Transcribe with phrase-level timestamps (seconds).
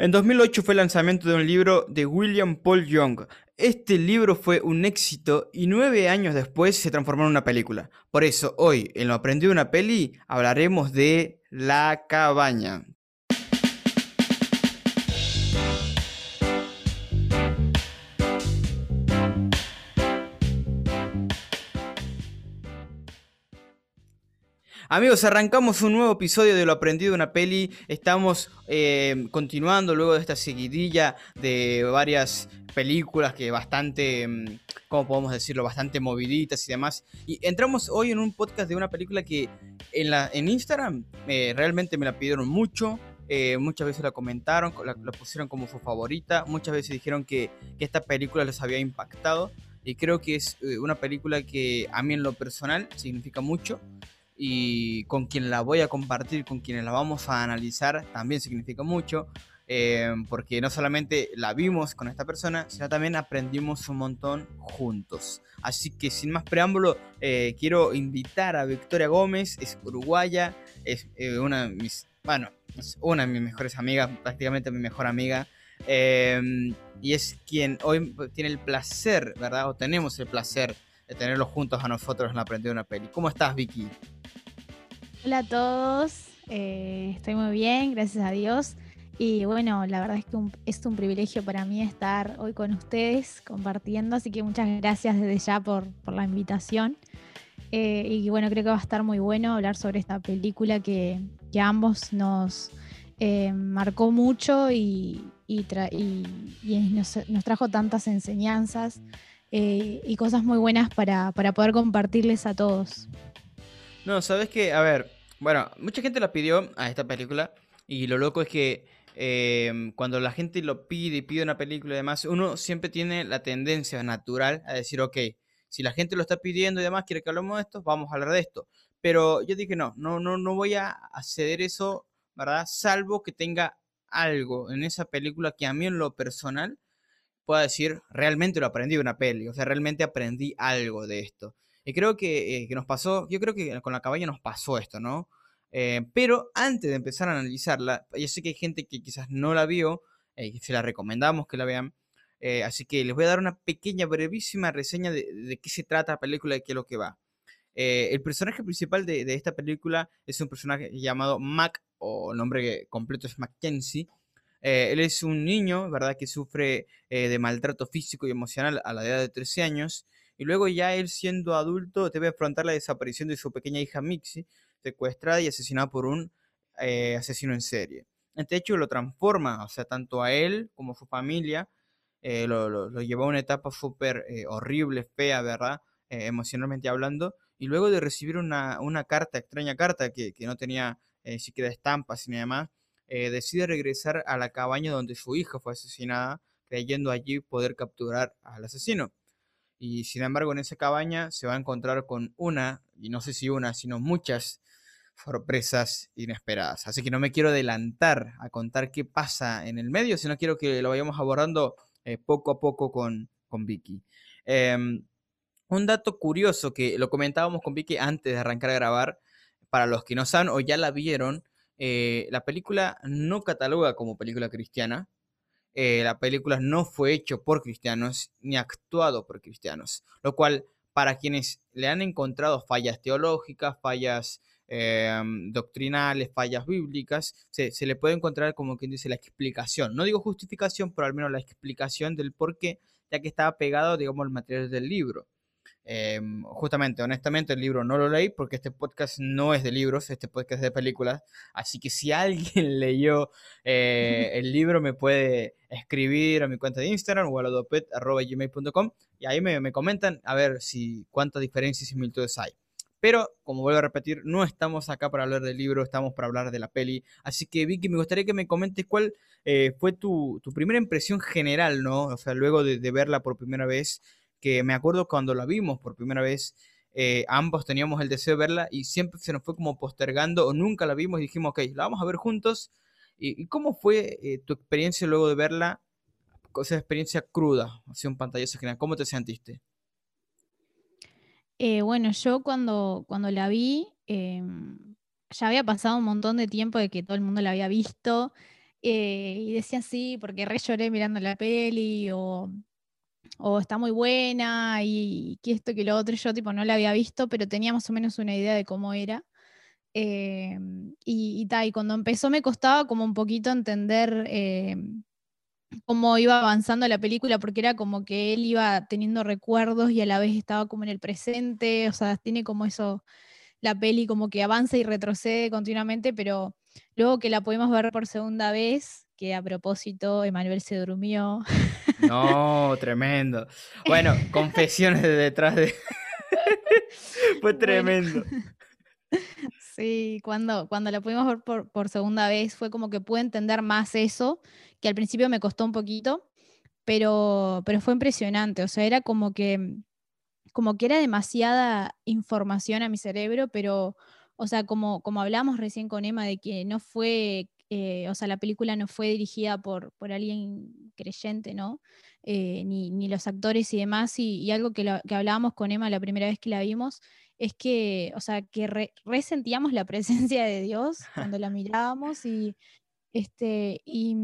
[0.00, 3.26] En 2008 fue el lanzamiento de un libro de William Paul Young.
[3.56, 7.90] Este libro fue un éxito y nueve años después se transformó en una película.
[8.12, 12.86] Por eso hoy, en Lo Aprendido de una Peli, hablaremos de La Cabaña.
[24.90, 27.70] Amigos, arrancamos un nuevo episodio de Lo Aprendido de una Peli.
[27.88, 34.58] Estamos eh, continuando luego de esta seguidilla de varias películas que bastante, mm,
[34.88, 35.62] ¿cómo podemos decirlo?
[35.62, 37.04] Bastante moviditas y demás.
[37.26, 39.50] Y entramos hoy en un podcast de una película que
[39.92, 42.98] en, la, en Instagram eh, realmente me la pidieron mucho.
[43.28, 46.46] Eh, muchas veces la comentaron, la, pusieron como su favorita.
[46.46, 49.52] Muchas veces dijeron que, que esta película les había impactado.
[49.84, 53.80] Y creo que es una película que a mí en lo personal significa mucho
[54.38, 58.84] y con quien la voy a compartir, con quienes la vamos a analizar, también significa
[58.84, 59.26] mucho,
[59.66, 65.42] eh, porque no solamente la vimos con esta persona, sino también aprendimos un montón juntos.
[65.60, 71.38] Así que sin más preámbulo, eh, quiero invitar a Victoria Gómez, es uruguaya, es eh,
[71.38, 75.48] una de mis, bueno, es una de mis mejores amigas, prácticamente mi mejor amiga.
[77.00, 79.68] y es quien hoy tiene el placer, ¿verdad?
[79.68, 80.74] O tenemos el placer
[81.08, 83.08] de tenerlos juntos a nosotros en Aprender una Peli.
[83.08, 83.88] ¿Cómo estás, Vicky?
[85.24, 88.76] Hola a todos, eh, estoy muy bien, gracias a Dios.
[89.18, 90.36] Y bueno, la verdad es que
[90.66, 95.38] es un privilegio para mí estar hoy con ustedes compartiendo, así que muchas gracias desde
[95.38, 96.96] ya por, la invitación.
[97.72, 101.20] Eh, y bueno, creo que va a estar muy bueno hablar sobre esta película que,
[101.50, 102.70] que ambos nos
[103.20, 109.00] eh, marcó mucho y, nos, trajo tantas enseñanzas
[109.50, 113.08] y cosas muy buenas para, para poder compartirles a todos.
[114.04, 117.52] No, sabes que, a ver, bueno, mucha gente la pidió a esta película
[117.86, 121.94] y lo loco es que em, cuando la gente lo pide y pide una película
[121.94, 125.16] y demás, uno siempre tiene la tendencia natural a decir, ok,
[125.68, 128.14] si la gente lo está pidiendo y demás, quiere que hablemos de esto, vamos a
[128.14, 128.68] hablar de esto.
[129.00, 132.64] Pero yo dije, no, no, no, no voy a ceder eso, ¿verdad?
[132.66, 133.78] Salvo que tenga
[134.10, 136.78] algo en esa película que a mí en lo personal
[137.48, 141.56] pueda decir, realmente lo aprendí de una peli, o sea, realmente aprendí algo de esto.
[141.82, 145.00] Y creo eh, que, nos pasó, yo creo que con la cabaña nos pasó esto,
[145.00, 145.30] ¿no?
[145.72, 149.54] Eh, pero antes de empezar a analizarla, yo sé que hay gente que quizás no
[149.54, 150.02] la vio,
[150.36, 151.94] eh, se la recomendamos que la vean.
[152.66, 156.20] así que les voy a dar una pequeña, brevísima reseña de, qué se trata la
[156.20, 157.18] película y qué es lo que va.
[157.74, 163.38] el personaje principal de, esta película es un personaje llamado Mac, o nombre completo es
[163.38, 164.06] Mackenzie.
[164.60, 169.20] Él es un niño, ¿verdad?, que sufre de maltrato físico y emocional a la edad
[169.20, 170.06] de 13 años
[170.38, 174.46] y luego ya él siendo adulto debe afrontar la desaparición de su pequeña hija Mixie,
[174.82, 176.32] secuestrada y asesinada por un
[176.80, 178.06] eh, asesino en serie.
[178.36, 181.68] Este hecho lo transforma, o sea, tanto a él como a su familia,
[182.22, 185.82] eh, lo, lo, llevó a una etapa súper eh, horrible, fea, ¿verdad?
[186.10, 187.34] emocionalmente hablando.
[187.58, 190.98] Y luego de recibir una, una carta, extraña carta, que, que no tenía
[191.38, 192.70] siquiera estampas ni demás,
[193.08, 198.64] decide regresar a la cabaña donde su hija fue asesinada, creyendo allí poder capturar al
[198.64, 199.12] asesino.
[199.78, 203.32] Y sin embargo, en esa cabaña se va a encontrar con una, y no sé
[203.32, 204.60] si una, sino muchas
[205.24, 206.86] sorpresas inesperadas.
[206.86, 210.58] Así que no me quiero adelantar a contar qué pasa en el medio, sino quiero
[210.58, 214.02] que lo vayamos abordando eh, poco a poco con, con Vicky.
[214.44, 215.04] Em,
[215.68, 219.20] un dato curioso que lo comentábamos con Vicky antes de arrancar a grabar,
[219.70, 221.44] para los que no saben o ya la vieron,
[221.78, 225.08] eh, la película no cataloga como película cristiana,
[225.74, 231.18] eh, la película no fue hecho por cristianos ni actuado por cristianos, lo cual para
[231.18, 238.14] quienes le han encontrado fallas teológicas, fallas em, doctrinales, fallas bíblicas, se, se, le puede
[238.16, 239.94] encontrar como quien dice la explicación.
[239.94, 242.80] No digo justificación, pero al menos la explicación del por qué,
[243.10, 245.28] ya que estaba pegado, digamos, al material del libro.
[245.90, 250.10] Em, justamente, honestamente, el libro no lo leí porque este podcast no es de libros,
[250.10, 251.22] este podcast es de películas.
[251.54, 253.30] Así que si alguien leyó
[253.64, 259.26] eh, el libro, me puede escribir a mi cuenta de Instagram o a gmail.com y
[259.26, 262.50] ahí me, me, comentan a ver si cuántas diferencias y similitudes hay.
[263.00, 266.50] Pero, como vuelvo a repetir, no estamos acá para hablar del libro, estamos para hablar
[266.50, 267.02] de la peli.
[267.24, 269.14] Así que, Vicky, me gustaría que me comentes cuál
[269.46, 272.06] eh, fue tu, primera impresión general, ¿no?
[272.06, 274.02] O sea, luego de verla por primera vez
[274.40, 276.54] que me acuerdo cuando la vimos por primera vez,
[276.94, 280.52] eh, ambos teníamos el deseo de verla y siempre se nos fue como postergando o
[280.52, 282.72] nunca la vimos y dijimos, ok, la vamos a ver juntos.
[283.20, 285.80] ¿Y, cómo fue eh, tu experiencia luego de verla?
[286.60, 288.78] Esa experiencia cruda, así un pantallazo general.
[288.78, 289.60] ¿Cómo te sentiste?
[291.58, 294.96] Eh, bueno, yo cuando, cuando la vi, em,
[295.30, 298.32] ya había pasado un montón de tiempo de que todo el mundo la había visto
[298.80, 302.50] y decían sí, porque re lloré mirando la peli, o,
[303.38, 306.92] o está muy buena, y que esto, que lo otro, yo tipo no la había
[306.92, 309.24] visto, pero tenía más o menos una idea de cómo era.
[309.94, 315.02] Em, y, y, y cuando empezó me costaba como un poquito entender em,
[315.84, 320.06] cómo iba avanzando la película, porque era como que él iba teniendo recuerdos y a
[320.06, 323.04] la vez estaba como en el presente, o sea, tiene como eso,
[323.60, 326.54] la peli como que avanza y retrocede continuamente, pero
[326.96, 331.40] luego que la pudimos ver por segunda vez, que a propósito, Emanuel se durmió.
[332.00, 333.48] No, tremendo.
[333.84, 335.74] Bueno, confesiones de detrás de...
[337.40, 338.22] Fue tremendo.
[339.74, 343.62] Sí, cuando, cuando la pudimos ver por, por, segunda vez fue como que pude entender
[343.62, 344.40] más eso,
[344.80, 346.28] que al principio me costó un poquito,
[346.84, 348.62] pero, pero fue impresionante.
[348.62, 349.76] O sea, era como que,
[350.52, 353.96] como que era demasiada información a mi cerebro, pero,
[354.36, 358.28] o sea, como, como hablamos recién con Emma de que no fue, eh, o sea,
[358.28, 361.80] la película no fue dirigida por, por alguien creyente, ¿no?
[362.22, 365.72] Eh, ni, ni, los actores y demás, y, y algo que, lo, que hablábamos con
[365.72, 367.00] Emma la primera vez que la vimos,
[367.38, 369.84] es que, o sea, que re, resentíamos la
[370.32, 372.54] presencia de Dios cuando la mirábamos y,
[373.12, 374.14] este, y,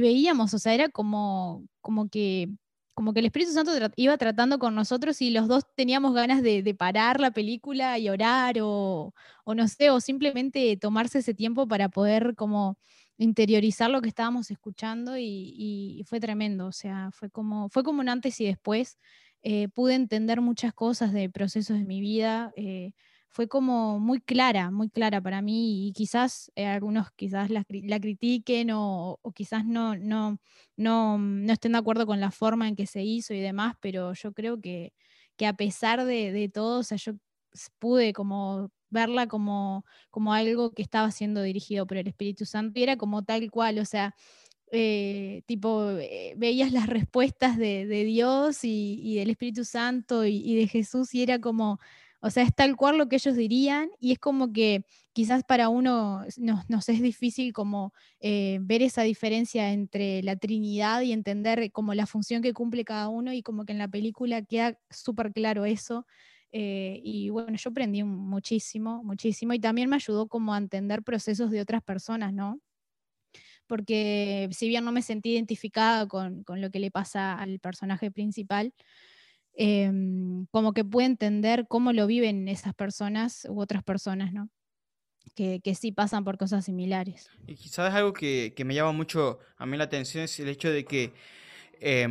[0.00, 2.48] veíamos, o sea, era como, como que
[2.96, 6.74] como que el Espíritu Santo iba tratando con nosotros y los dos teníamos ganas de,
[6.78, 9.12] parar la película y orar o,
[9.44, 12.78] no sé, o simplemente tomarse ese tiempo para poder como
[13.18, 15.54] interiorizar lo que estábamos escuchando y,
[15.98, 18.96] y fue tremendo, o sea, fue como, fue como un antes y después
[19.42, 22.52] eh, pude entender muchas cosas de procesos de mi vida.
[22.56, 22.92] Eh,
[23.30, 28.00] fue como muy clara, muy clara para mí y quizás eh, algunos quizás la, la
[28.00, 30.38] critiquen o, quizás no, no,
[30.76, 34.12] no, no, estén de acuerdo con la forma en que se hizo y demás, pero
[34.14, 34.92] yo creo que,
[35.36, 37.12] que a pesar de, de todo, o sea, yo
[37.78, 42.82] pude como verla como, como algo que estaba siendo dirigido por el Espíritu Santo y
[42.82, 44.14] era como tal cual, o sea,
[44.72, 50.56] eh, tipo, eh, veías las respuestas de, Dios y, y, del Espíritu Santo y, y,
[50.56, 51.78] de Jesús y era como,
[52.20, 55.68] o sea, es tal cual lo que ellos dirían y es como que quizás para
[55.68, 61.70] uno nos, nos es difícil como eh, ver esa diferencia entre la Trinidad y entender
[61.72, 65.32] como la función que cumple cada uno y como que en la película queda súper
[65.32, 66.06] claro eso.
[66.52, 71.50] Eh, y bueno, yo aprendí muchísimo, muchísimo y también me ayudó como a entender procesos
[71.50, 72.60] de otras personas, ¿no?
[73.66, 78.10] porque si bien no me sentí identificada con, con lo que le pasa al personaje
[78.10, 78.72] principal,
[79.56, 79.90] eh,
[80.50, 84.50] como que pude entender cómo lo viven esas personas u otras personas, ¿no?
[85.34, 87.28] Que, que, sí pasan por cosas similares.
[87.46, 90.70] Y sabes algo que, que, me llama mucho a mí la atención es el hecho
[90.70, 91.12] de que
[91.80, 92.06] eh,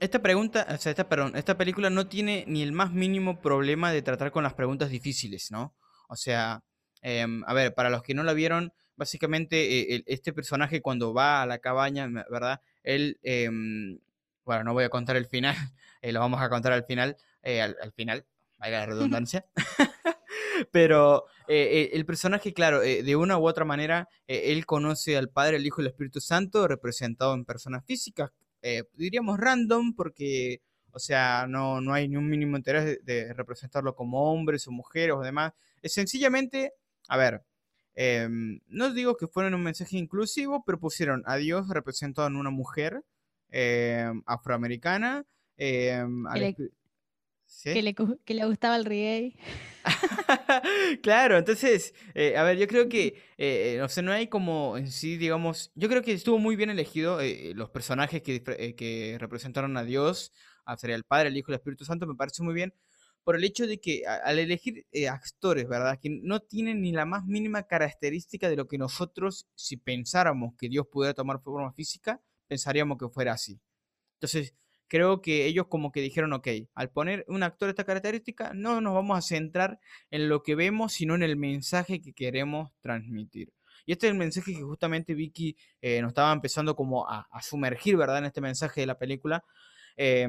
[0.00, 3.92] esta pregunta, o sea, esta, perdón, esta película no tiene ni el más mínimo problema
[3.92, 5.74] de tratar con las preguntas difíciles, ¿no?
[6.08, 6.62] O sea,
[7.02, 11.42] eh, a ver, para los que no la vieron, básicamente eh, este personaje cuando va
[11.42, 12.60] a la cabaña, ¿verdad?
[12.82, 13.18] Él,
[14.48, 15.54] bueno, no voy a contar el final,
[16.02, 18.24] eh, lo vamos a contar al final, eh, al, al, final,
[18.56, 19.44] vaya la redundancia.
[20.72, 25.66] Pero eh, el personaje, claro, de una u otra manera, él conoce al Padre, el
[25.66, 28.30] Hijo y el Espíritu Santo representado en personas físicas,
[28.94, 34.32] diríamos random, porque, o sea, no, no hay ni un mínimo interés de, representarlo como
[34.32, 35.52] hombres o mujeres o demás.
[35.80, 36.72] Es sencillamente,
[37.06, 37.44] a ver,
[37.94, 38.28] eh,
[38.68, 43.04] no digo que fueran un mensaje inclusivo, pero pusieron a Dios representado en una mujer
[43.50, 45.24] eh, afroamericana.
[45.56, 46.56] Eh, que, le,
[47.46, 47.72] ¿Sí?
[47.72, 49.36] que, le, que, le, gustaba el reggae.
[51.02, 54.90] claro, entonces, eh, a ver, yo creo que, eh, o sea, no hay como en
[54.90, 59.76] sí, digamos, yo creo que estuvo muy bien elegido eh, los personajes que, que, representaron
[59.76, 60.32] a Dios,
[60.64, 62.74] a ser el Padre, el Hijo y el Espíritu Santo, me parece muy bien
[63.28, 65.98] por el hecho de que al elegir eh, actores, ¿verdad?
[66.00, 70.70] Que no tienen ni la más mínima característica de lo que nosotros, si pensáramos que
[70.70, 73.60] Dios pudiera tomar forma física, pensaríamos que fuera así.
[74.14, 74.54] Entonces,
[74.88, 78.94] creo que ellos como que dijeron, ok, al poner un actor esta característica, no nos
[78.94, 83.52] vamos a centrar en lo que vemos, sino en el mensaje que queremos transmitir.
[83.86, 87.96] Y este es el mensaje que justamente Vicky eh, nos estaba empezando como a, sumergir,
[87.96, 88.18] ¿verdad?
[88.18, 89.44] En este mensaje de la película.
[89.96, 90.28] Eh,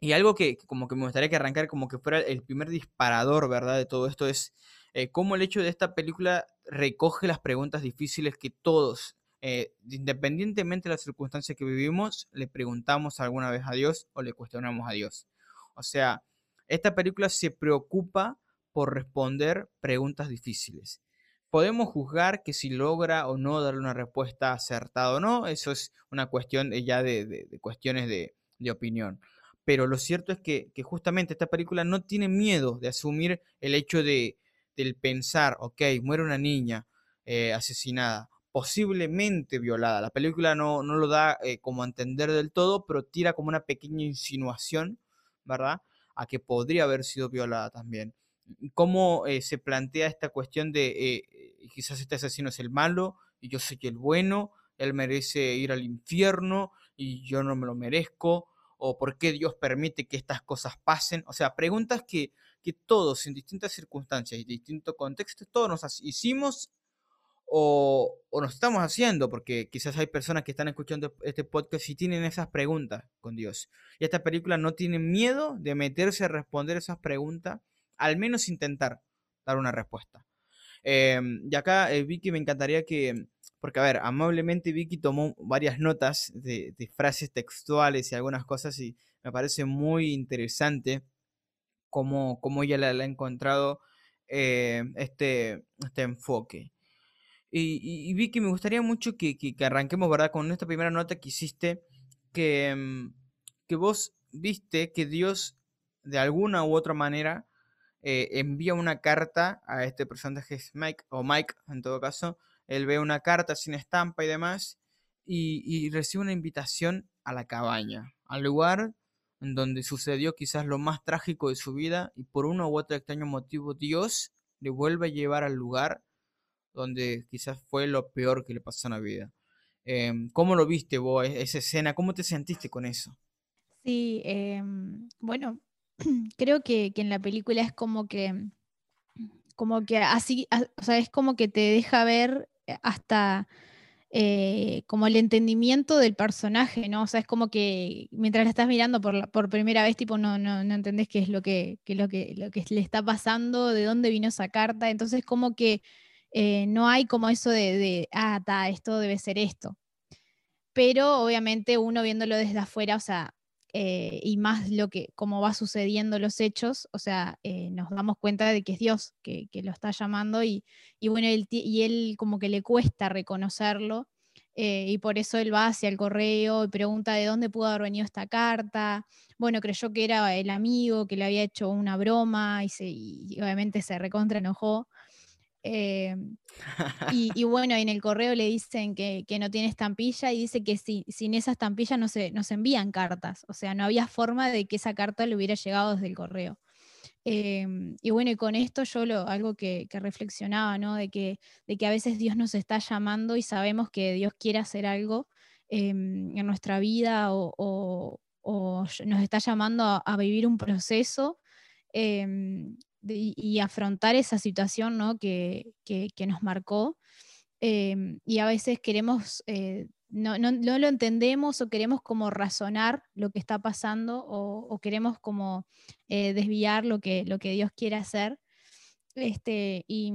[0.00, 3.48] y algo que como que me gustaría que arrancar como que fuera el primer disparador,
[3.50, 3.76] ¿verdad?
[3.76, 4.54] De todo esto es
[4.94, 10.88] eh, cómo el hecho de esta película recoge las preguntas difíciles que todos, eh, independientemente
[10.88, 14.92] de las circunstancias que vivimos, le preguntamos alguna vez a Dios o le cuestionamos a
[14.92, 15.26] Dios.
[15.74, 16.22] O sea,
[16.68, 18.38] esta película se preocupa
[18.72, 21.00] por responder preguntas difíciles.
[21.48, 25.92] Podemos juzgar que si logra o no darle una respuesta acertada o no, eso es
[26.10, 28.34] una cuestión ya de, cuestiones de,
[28.70, 29.20] opinión
[29.64, 33.74] pero lo cierto es que, que, justamente esta película no tiene miedo de asumir el
[33.74, 34.36] hecho de,
[34.76, 36.86] del pensar, ok, muere una niña
[37.24, 40.00] eh, asesinada, posiblemente violada.
[40.00, 43.48] La película no, no lo da eh, como a entender del todo, pero tira como
[43.48, 44.98] una pequeña insinuación,
[45.44, 45.82] ¿verdad?
[46.16, 48.14] A que podría haber sido violada también.
[48.74, 51.22] ¿Cómo eh, se plantea esta cuestión de eh,
[51.72, 55.82] quizás este asesino es el malo y yo soy el bueno, él merece ir al
[55.82, 58.48] infierno y yo no me lo merezco?
[58.82, 61.22] ¿O por qué Dios permite que estas cosas pasen?
[61.26, 66.70] O sea, preguntas que, que todos en distintas circunstancias y distintos contextos, todos nos hicimos
[67.52, 72.22] o, nos estamos haciendo, porque quizás hay personas que están escuchando este podcast y tienen
[72.22, 73.68] esas preguntas con Dios.
[73.98, 77.60] Y esta película no tiene miedo de meterse a responder esas preguntas,
[77.96, 79.02] al menos intentar
[79.44, 80.24] dar una respuesta.
[80.84, 83.26] Em, y acá, eh, Vicky, me encantaría que,
[83.58, 88.96] porque a ver, amablemente Vicky tomó varias notas de, frases textuales y algunas cosas y
[89.24, 91.02] me parece muy interesante
[91.90, 93.80] cómo, cómo ella le, ha encontrado
[94.28, 96.72] eh, este, este enfoque.
[97.52, 100.30] Y, vi que me gustaría mucho que, arranquemos, ¿verdad?
[100.30, 101.84] Con esta primera nota que hiciste,
[102.32, 103.14] que, mm,
[103.66, 105.58] que vos viste que Dios,
[106.04, 107.46] de alguna u otra manera,
[108.02, 112.38] eh, envía una carta a este personaje, Mike, o Mike en todo caso.
[112.68, 114.78] Él ve una carta sin estampa y demás,
[115.26, 118.94] y, y recibe una invitación a la cabaña, al lugar
[119.40, 122.96] en donde sucedió quizás lo más trágico de su vida, y por uno u otro
[122.96, 126.02] extraño motivo, Dios le vuelve a llevar al lugar
[126.72, 129.32] donde quizás fue lo peor que le pasó en la vida.
[129.84, 131.94] Em, ¿Cómo lo viste vos, e-, esa escena?
[131.94, 133.16] ¿Cómo te sentiste con eso?
[133.84, 135.58] Sí, em, bueno,
[136.36, 138.34] creo que, en la película es como que,
[139.56, 140.46] como que así,
[140.76, 143.48] o sea, es como que te deja ver eh, hasta
[144.10, 147.02] eh, como el entendimiento del personaje, ¿no?
[147.02, 150.38] O sea, es como que mientras la estás mirando por, por primera vez, tipo, no,
[150.38, 153.84] no, no entendés qué es lo que, lo que, lo que le está pasando, de
[153.84, 154.90] dónde vino esa carta.
[154.90, 155.82] Entonces, como que
[156.32, 159.76] eh, no hay como eso de, ah, ta, esto debe ser esto.
[160.72, 163.34] Pero obviamente uno viéndolo desde afuera, o sea,
[163.72, 168.16] eh, y más lo que, cómo va sucediendo los hechos, o sea, eh, nos damos
[168.18, 170.64] cuenta de que es Dios que, lo está llamando y,
[171.08, 174.08] bueno, él, y él como que le cuesta reconocerlo.
[174.54, 178.04] y por eso él va hacia el correo y pregunta de dónde pudo haber venido
[178.04, 179.06] esta carta.
[179.38, 183.40] Bueno, creyó que era el amigo que le había hecho una broma y, se, y
[183.40, 184.86] obviamente se recontra enojó.
[185.62, 186.16] Eh,
[187.12, 191.34] y, bueno, en el correo le dicen que, no tiene estampilla y dice que sin
[191.34, 193.44] esa estampilla no se, envían cartas.
[193.48, 196.58] O sea, no había forma de que esa carta le hubiera llegado desde el correo.
[197.24, 197.66] Eh,
[198.00, 200.94] y bueno, y con esto yo lo, algo que, reflexionaba, ¿no?
[200.94, 204.58] De que, de que a veces Dios nos está llamando y sabemos que Dios quiere
[204.58, 205.28] hacer algo
[205.68, 211.38] em, en nuestra vida o, nos está llamando a, vivir un proceso.
[213.02, 215.18] Y afrontar esa situación ¿no?
[215.18, 215.72] que,
[216.26, 216.98] nos marcó.
[217.60, 223.38] Em, y a veces queremos, eh, no, lo entendemos o queremos como razonar lo que
[223.38, 225.66] está pasando o, queremos como
[226.08, 228.38] eh, desviar lo que, lo que Dios quiere hacer.
[229.14, 230.12] Este, y,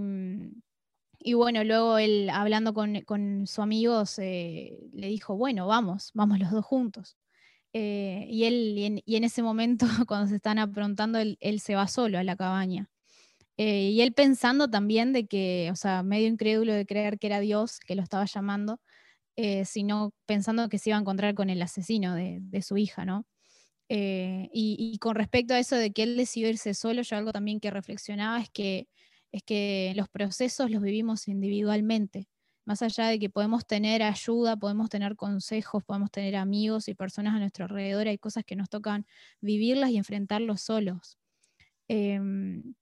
[1.19, 6.51] y bueno, luego él hablando con, con su amigo le dijo, bueno, vamos, vamos los
[6.51, 7.17] dos juntos.
[7.77, 12.17] Eh, y él, y en, ese momento, cuando se están aprontando, él, se va solo
[12.17, 12.89] a la cabaña.
[13.57, 17.41] Eh, y él pensando también de que, o sea, medio incrédulo de creer que era
[17.41, 18.79] Dios que lo estaba llamando,
[19.37, 23.25] eh, sino pensando que se iba a encontrar con el asesino de, su hija, ¿no?
[23.89, 27.71] y, con respecto a eso de que él decidió irse solo, yo algo también que
[27.71, 28.87] reflexionaba es que,
[29.33, 32.29] es que los procesos los vivimos individualmente
[32.65, 37.35] más allá de que podemos tener ayuda, podemos tener consejos, podemos tener amigos y personas
[37.35, 39.05] a nuestro alrededor, hay cosas que nos tocan
[39.39, 41.17] vivirlas y enfrentarlos solos.
[41.87, 42.75] Em,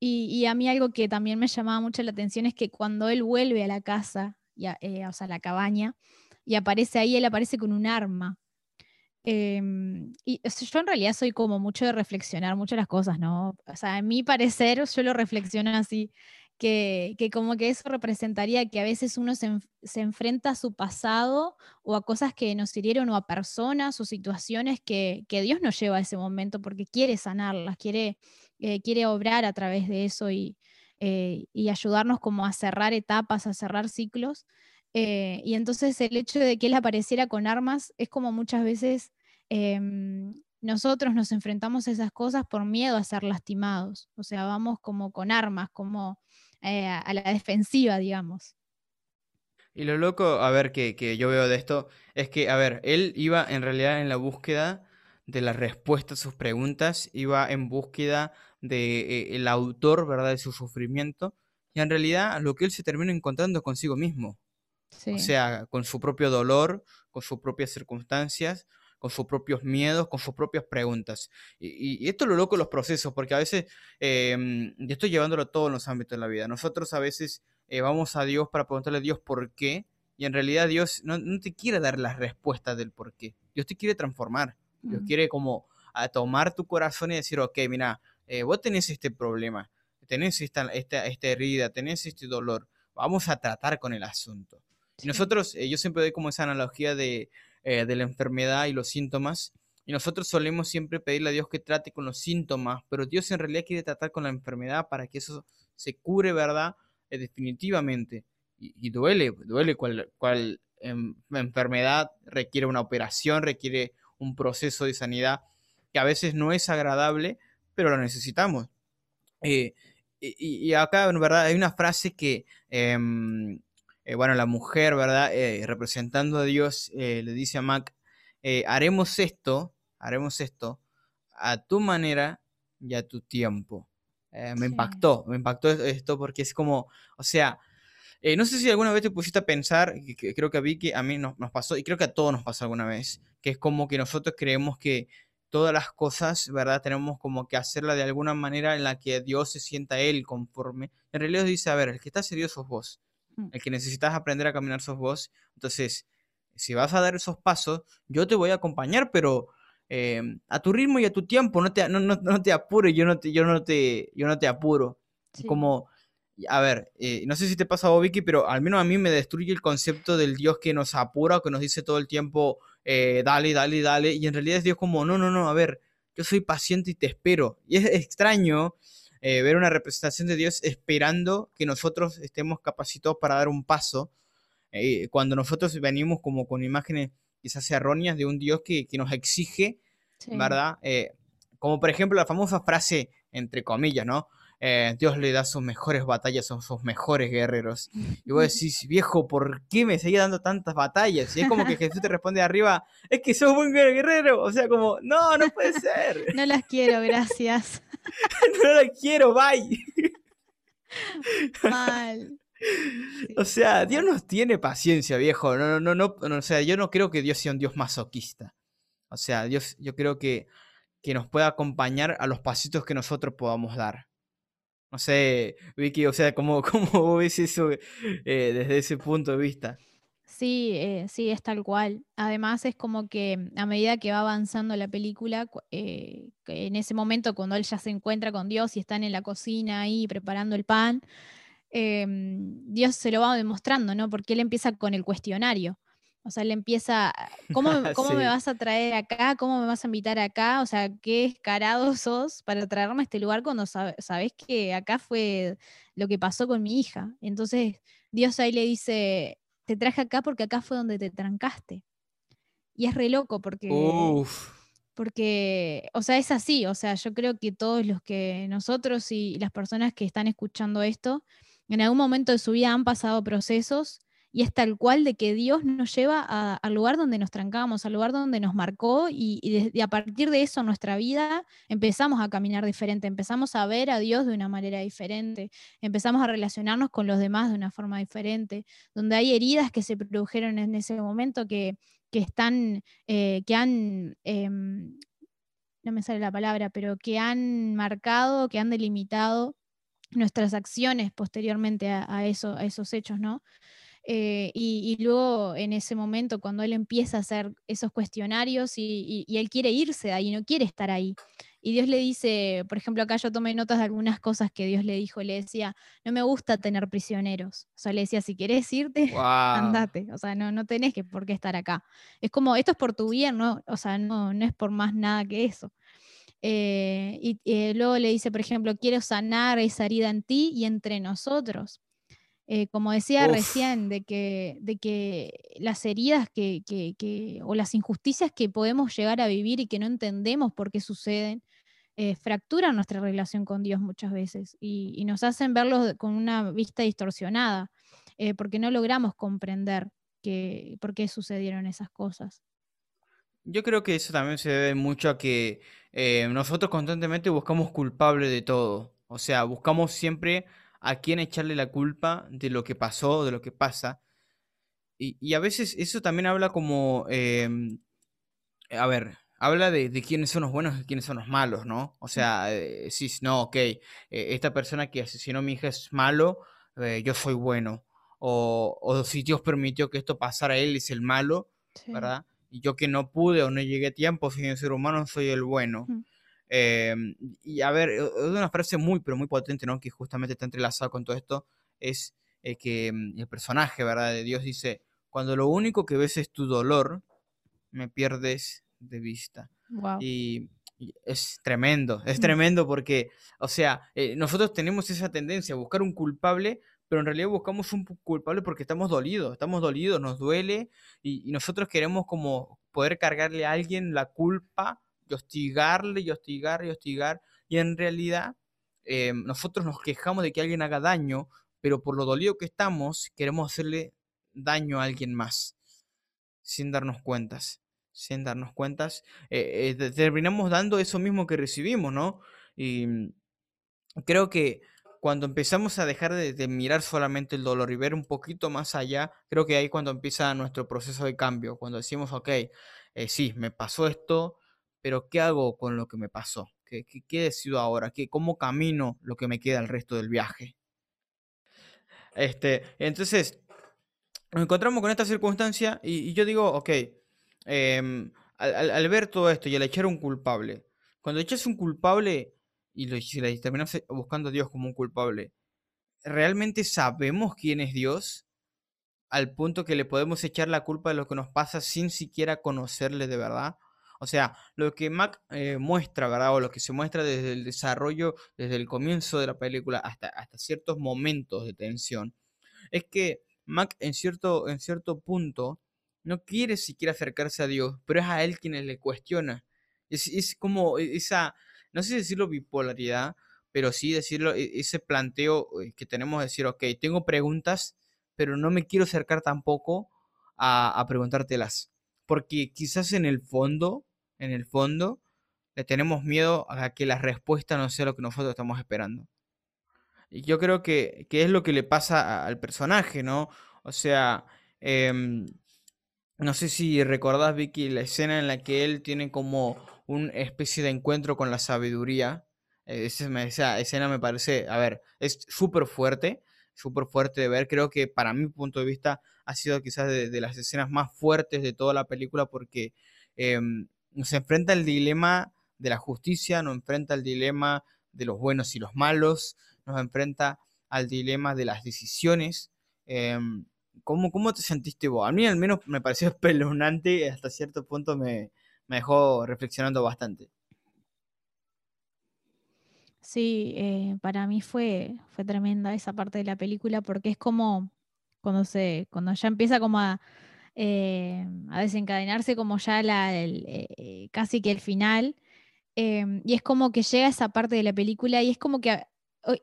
[0.00, 3.22] y, a mí algo que también me llamaba mucho la atención es que cuando él
[3.22, 5.96] vuelve a la casa, eh, o sea, a la cabaña,
[6.44, 8.38] y aparece ahí, él aparece con un arma.
[9.26, 13.56] Em, y yo en realidad soy como mucho de reflexionar mucho las cosas, ¿no?
[13.66, 16.12] O sea, a mi parecer yo lo reflexiono así
[16.58, 19.50] que, como que eso representaría que a veces uno se,
[19.96, 24.80] enfrenta a su pasado o a cosas que nos hirieron o a personas o situaciones
[24.80, 28.18] que, Dios nos lleva a ese momento porque quiere sanarlas, quiere,
[28.58, 30.56] eh, quiere obrar a través de eso y,
[31.00, 34.46] eh, ayudarnos como a cerrar etapas, a cerrar ciclos.
[34.94, 39.12] Eh, y entonces el hecho de que Él apareciera con armas es como muchas veces
[39.50, 44.08] em, nosotros nos enfrentamos a esas cosas por miedo a ser lastimados.
[44.16, 46.18] O sea, vamos como con armas, como
[46.64, 48.56] eh, a la defensiva, digamos.
[49.74, 53.12] Y lo loco, a ver, que, yo veo de esto, es que, a ver, él
[53.16, 54.88] iba en realidad en la búsqueda
[55.26, 60.38] de la respuesta a sus preguntas, iba en búsqueda del de, eh, autor, ¿verdad?, de
[60.38, 61.34] su sufrimiento,
[61.74, 64.38] y en realidad lo que él se terminó encontrando consigo mismo.
[65.06, 68.68] O sea, con su propio dolor, con sus propias circunstancias,
[69.04, 71.28] con sus propios miedos, con sus propias preguntas.
[71.60, 73.66] Y, esto es lo loco de los procesos, porque a veces,
[74.00, 74.34] eh,
[74.78, 76.48] yo estoy llevándolo a todos los ámbitos de la vida.
[76.48, 79.84] Nosotros a veces eh, vamos a Dios para preguntarle a Dios por qué,
[80.16, 83.34] y en realidad Dios no, te quiere dar las respuestas del por qué.
[83.54, 84.56] Dios te quiere transformar.
[84.80, 89.10] Dios quiere como a tomar tu corazón y decir, ok, mira, eh, vos tenés este
[89.10, 89.70] problema,
[90.06, 94.62] tenés esta, esta, esta herida, tenés este dolor, vamos a tratar con el asunto.
[95.02, 97.28] Y nosotros, yo siempre doy como esa analogía de,
[97.64, 99.52] eh, de la enfermedad y los síntomas.
[99.86, 103.38] Y nosotros solemos siempre pedirle a Dios que trate con los síntomas, pero Dios en
[103.38, 105.44] realidad quiere tratar con la enfermedad para que eso
[105.74, 106.76] se cure, ¿verdad?
[107.10, 108.24] Eh, definitivamente.
[108.58, 115.40] Y, duele, duele cual, cual enfermedad requiere una operación, requiere un proceso de sanidad
[115.92, 117.38] que a veces no es agradable,
[117.74, 118.68] pero lo necesitamos.
[119.42, 119.74] Eh,
[120.20, 123.60] y, acá, en verdad, hay una frase que em,
[124.04, 125.34] eh, bueno, la mujer, ¿verdad?
[125.34, 127.94] Eh, representando a Dios, eh, le dice a Mac,
[128.66, 130.78] haremos esto, haremos esto
[131.32, 132.42] a tu manera
[132.78, 133.88] y a tu tiempo.
[134.30, 137.58] me impactó, me impactó esto porque es como, o sea,
[138.36, 141.02] no sé si alguna vez te pusiste a pensar, que, creo que a Vicky, a
[141.02, 143.58] mí nos, nos, pasó, y creo que a todos nos pasó alguna vez, que es
[143.58, 145.08] como que nosotros creemos que
[145.48, 146.82] todas las cosas, ¿verdad?
[146.82, 150.90] Tenemos como que hacerla de alguna manera en la que Dios se sienta Él conforme.
[151.12, 153.00] En realidad dice, a ver, el que está serio sos vos.
[153.36, 153.48] Mm.
[153.52, 155.32] el que necesitas aprender a caminar sos vos.
[155.54, 156.06] Entonces,
[156.54, 159.48] si vas a dar esos pasos, yo te voy a acompañar, pero
[159.88, 163.04] eh, a tu ritmo y a tu tiempo, no te, no, no, te apures, yo
[163.04, 164.98] no te, yo no te, yo no te apuro.
[165.48, 165.88] Como,
[166.48, 168.98] a ver, eh, no sé si te pasa a Vicky, pero al menos a mí
[168.98, 172.58] me destruye el concepto del Dios que nos apura que nos dice todo el tiempo,
[172.84, 175.80] eh, dale, dale, dale, y en realidad es Dios como, no, no, no, a ver,
[176.14, 177.58] yo soy paciente y te espero.
[177.66, 178.76] Y es extraño
[179.26, 184.12] eh, ver una representación de Dios esperando que nosotros estemos capacitados para dar un paso,
[184.70, 189.78] eh, cuando nosotros venimos como con imágenes quizás erróneas de un Dios que, nos exige,
[190.26, 190.76] ¿verdad?
[190.82, 191.12] Eh,
[191.58, 194.28] como por ejemplo la famosa frase, entre comillas, ¿no?
[194.98, 197.90] Dios le da sus mejores batallas a sus mejores guerreros.
[198.24, 201.36] Y vos decís, viejo, ¿por qué me seguía dando tantas batallas?
[201.36, 204.42] Y es como que Jesús te responde arriba, es que sos buen guerrero.
[204.42, 206.24] O sea, como, no, no puede ser.
[206.34, 207.82] No las quiero, gracias.
[208.62, 209.78] no la quiero, bye.
[211.62, 212.38] Mal.
[213.36, 215.56] O sea, Dios nos tiene paciencia, viejo.
[215.56, 218.54] No, no, no, no, o sea, yo no creo que Dios sea un Dios masoquista.
[219.10, 220.46] O sea, Dios, yo creo que,
[221.02, 224.06] que nos pueda acompañar a los pasitos que nosotros podamos dar.
[224.94, 229.76] No sé, Vicky, o sea, ¿cómo, cómo ves eso eh, desde ese punto de vista?
[230.24, 232.04] Sí, eh, sí, es tal cual.
[232.14, 237.34] Además es como que a medida que va avanzando la película, eh, en ese momento
[237.34, 240.62] cuando él ya se encuentra con Dios y están en la cocina ahí preparando el
[240.62, 241.00] pan,
[241.70, 244.08] em, Dios se lo va demostrando, ¿no?
[244.08, 245.76] Porque él empieza con el cuestionario.
[246.26, 247.12] O sea, él empieza,
[247.52, 249.36] ¿cómo, cómo me vas a traer acá?
[249.36, 250.62] ¿Cómo me vas a invitar acá?
[250.62, 255.58] O sea, qué escarado sos para traerme a este lugar cuando sabes que acá fue
[255.94, 257.14] lo que pasó con mi hija.
[257.20, 261.82] Entonces, Dios ahí le dice, te traje acá porque acá fue donde te trancaste.
[262.74, 263.68] Y es re loco porque...
[264.94, 269.36] Porque, o sea, es así, o sea, yo creo que todos los que nosotros y
[269.40, 271.24] las personas que están escuchando esto,
[271.68, 274.03] en algún momento de su vida han pasado procesos
[274.34, 276.20] y es tal cual de que Dios nos lleva
[276.56, 280.64] al lugar donde nos trancamos, al lugar donde nos marcó y, a partir de eso
[280.64, 285.52] nuestra vida empezamos a caminar diferente, empezamos a ver a Dios de una manera diferente,
[285.80, 289.96] empezamos a relacionarnos con los demás de una forma diferente, donde hay heridas que se
[289.96, 291.76] produjeron en ese momento que,
[292.10, 294.16] están, eh, que han...
[294.24, 294.98] Em,
[295.84, 299.54] no me sale la palabra, pero que han marcado, que han delimitado
[300.10, 303.42] nuestras acciones posteriormente a, eso, a esos hechos, ¿no?
[304.06, 309.48] Eh, y, luego en ese momento, cuando él empieza a hacer esos cuestionarios y, él
[309.48, 311.14] quiere irse de ahí, no quiere estar ahí.
[311.62, 314.84] Y Dios le dice, por ejemplo, acá yo tomé notas de algunas cosas que Dios
[314.84, 317.66] le dijo, le decía, no me gusta tener prisioneros.
[317.70, 320.06] O sea, le decía, si querés irte, andate.
[320.12, 321.82] O sea, no, no tenés que por qué estar acá.
[322.20, 323.62] Es como, esto es por tu bien, ¿no?
[323.66, 325.72] O sea, no, no es por más nada que eso.
[326.42, 330.66] Eh, y eh, luego le dice, por ejemplo, quiero sanar esa herida en ti y
[330.66, 331.80] entre nosotros.
[332.46, 338.30] Eh, como decía recién, de que, de que las heridas que, que, o las injusticias
[338.32, 341.42] que podemos llegar a vivir y que no entendemos por qué suceden,
[341.96, 346.82] eh, fracturan nuestra relación con Dios muchas veces y, nos hacen verlos con una vista
[346.82, 347.70] distorsionada,
[348.18, 349.88] eh, porque no logramos comprender
[350.22, 352.42] que, por qué sucedieron esas cosas.
[353.44, 355.60] Yo creo que eso también se debe mucho a que
[356.30, 358.92] nosotros constantemente buscamos culpable de todo.
[359.06, 360.46] O sea, buscamos siempre
[360.84, 364.02] a quién echarle la culpa de lo que pasó, de lo que pasa.
[364.98, 367.78] y, a veces eso también habla como, em,
[368.70, 371.96] a ver, habla de, quiénes son los buenos y quiénes son los malos, ¿no?
[372.00, 375.88] O sea, eh, si no, ok, eh, esta persona que asesinó a mi hija es
[375.92, 376.38] malo,
[376.76, 377.84] eh, yo soy bueno.
[378.18, 381.50] O, o, si Dios permitió que esto pasara, él es el malo,
[381.86, 382.24] ¿verdad?
[382.50, 385.28] Y yo que no pude o no llegué a tiempo, soy un ser humano, soy
[385.28, 385.86] el bueno.
[386.56, 389.80] Em, y a ver, es una frase muy, pero muy potente, ¿no?
[389.80, 391.48] Que justamente está entrelazado con todo esto,
[391.80, 392.14] es
[392.60, 394.12] que mm, el personaje, ¿verdad?
[394.12, 397.02] De Dios dice, cuando lo único que ves es tu dolor,
[397.72, 399.50] me pierdes de vista.
[399.98, 400.48] Y,
[401.04, 405.92] es tremendo, es tremendo porque, o sea, eh, nosotros tenemos esa tendencia a buscar un
[405.92, 410.70] culpable, pero en realidad buscamos un culpable porque estamos dolidos, estamos dolidos, nos duele
[411.02, 416.70] y, nosotros queremos como poder cargarle a alguien la culpa y hostigarle y hostigar y
[416.70, 418.36] hostigar y en realidad
[418.84, 421.28] eh, nosotros nos quejamos de que alguien haga daño,
[421.60, 423.94] pero por lo dolido que estamos queremos hacerle
[424.32, 425.56] daño a alguien más
[426.42, 427.60] sin darnos cuentas
[427.94, 432.20] sin darnos cuentas, eh, eh, terminamos dando eso mismo que recibimos, ¿no?
[432.56, 433.12] Y mm,
[434.04, 434.62] creo que
[435.00, 439.12] cuando empezamos a dejar de, mirar solamente el dolor y ver un poquito más allá,
[439.28, 442.50] creo que ahí cuando empieza nuestro proceso de cambio, cuando decimos, ok, eh,
[443.08, 444.38] sí, me pasó esto,
[444.84, 446.50] pero ¿qué hago con lo que me pasó?
[446.66, 447.90] ¿Qué, qué, decido ahora?
[447.90, 450.58] ¿Qué, ¿Cómo camino lo que me queda el resto del viaje?
[452.14, 453.40] Este, entonces,
[454.30, 456.68] nos encontramos con esta circunstancia y, y yo digo, ok,
[457.44, 460.66] Em, al, ver todo esto y al echar un culpable,
[461.00, 462.34] cuando echas un culpable
[462.72, 465.32] y lo, si terminas buscando a Dios como un culpable,
[466.02, 468.26] ¿realmente sabemos quién es Dios?
[469.10, 472.40] Al punto que le podemos echar la culpa de lo que nos pasa sin siquiera
[472.42, 473.56] conocerle de verdad.
[474.04, 476.34] O sea, lo que Mac eh, muestra, ¿verdad?
[476.34, 480.08] O lo que se muestra desde el desarrollo, desde el comienzo de la película hasta,
[480.08, 482.14] hasta ciertos momentos de tensión,
[482.70, 485.58] es que Mac en cierto, en cierto punto
[486.02, 489.42] no quiere siquiera acercarse a Dios, pero es a Él quien le cuestiona.
[489.88, 491.34] Es, como e, esa,
[491.72, 493.16] no sé decirlo bipolaridad,
[493.52, 497.74] pero sí decirlo, e, ese planteo eh, que tenemos de decir, ok, tengo preguntas,
[498.16, 499.88] pero no me quiero acercar tampoco
[500.36, 501.70] a, a preguntártelas.
[502.06, 503.86] Porque quizás en el fondo,
[504.24, 505.00] en el fondo,
[505.54, 509.06] le tenemos miedo a que la respuesta no sea lo que nosotros estamos esperando.
[510.10, 513.28] Y yo creo que, es lo que le pasa al personaje, ¿no?
[513.62, 514.24] O sea,
[514.60, 515.26] em,
[516.18, 520.62] no sé si recordás, Vicky, la escena en la que él tiene como una especie
[520.62, 522.24] de encuentro con la sabiduría.
[522.66, 526.22] Eh, esa, escena me parece, a ver, es súper fuerte,
[526.54, 527.48] súper fuerte de ver.
[527.48, 531.42] Creo que para mi punto de vista ha sido quizás de, las escenas más fuertes
[531.42, 532.72] de toda la película porque
[533.16, 538.54] em, nos enfrenta el dilema de la justicia, nos enfrenta el dilema de los buenos
[538.54, 542.50] y los malos, nos enfrenta al dilema de las decisiones.
[542.86, 543.46] Em,
[543.82, 545.08] ¿Cómo, ¿Cómo te sentiste vos?
[545.08, 548.30] A mí al menos me pareció espeluznante y hasta cierto punto me,
[548.68, 550.28] dejó reflexionando bastante.
[553.00, 557.70] Sí, eh, para mí fue, fue tremenda esa parte de la película porque es como
[558.22, 560.00] cuando se, cuando ya empieza como a,
[560.54, 565.16] eh, a desencadenarse como ya la, eh, casi que el final.
[565.76, 568.86] Em, y es como que llega esa parte de la película y es como que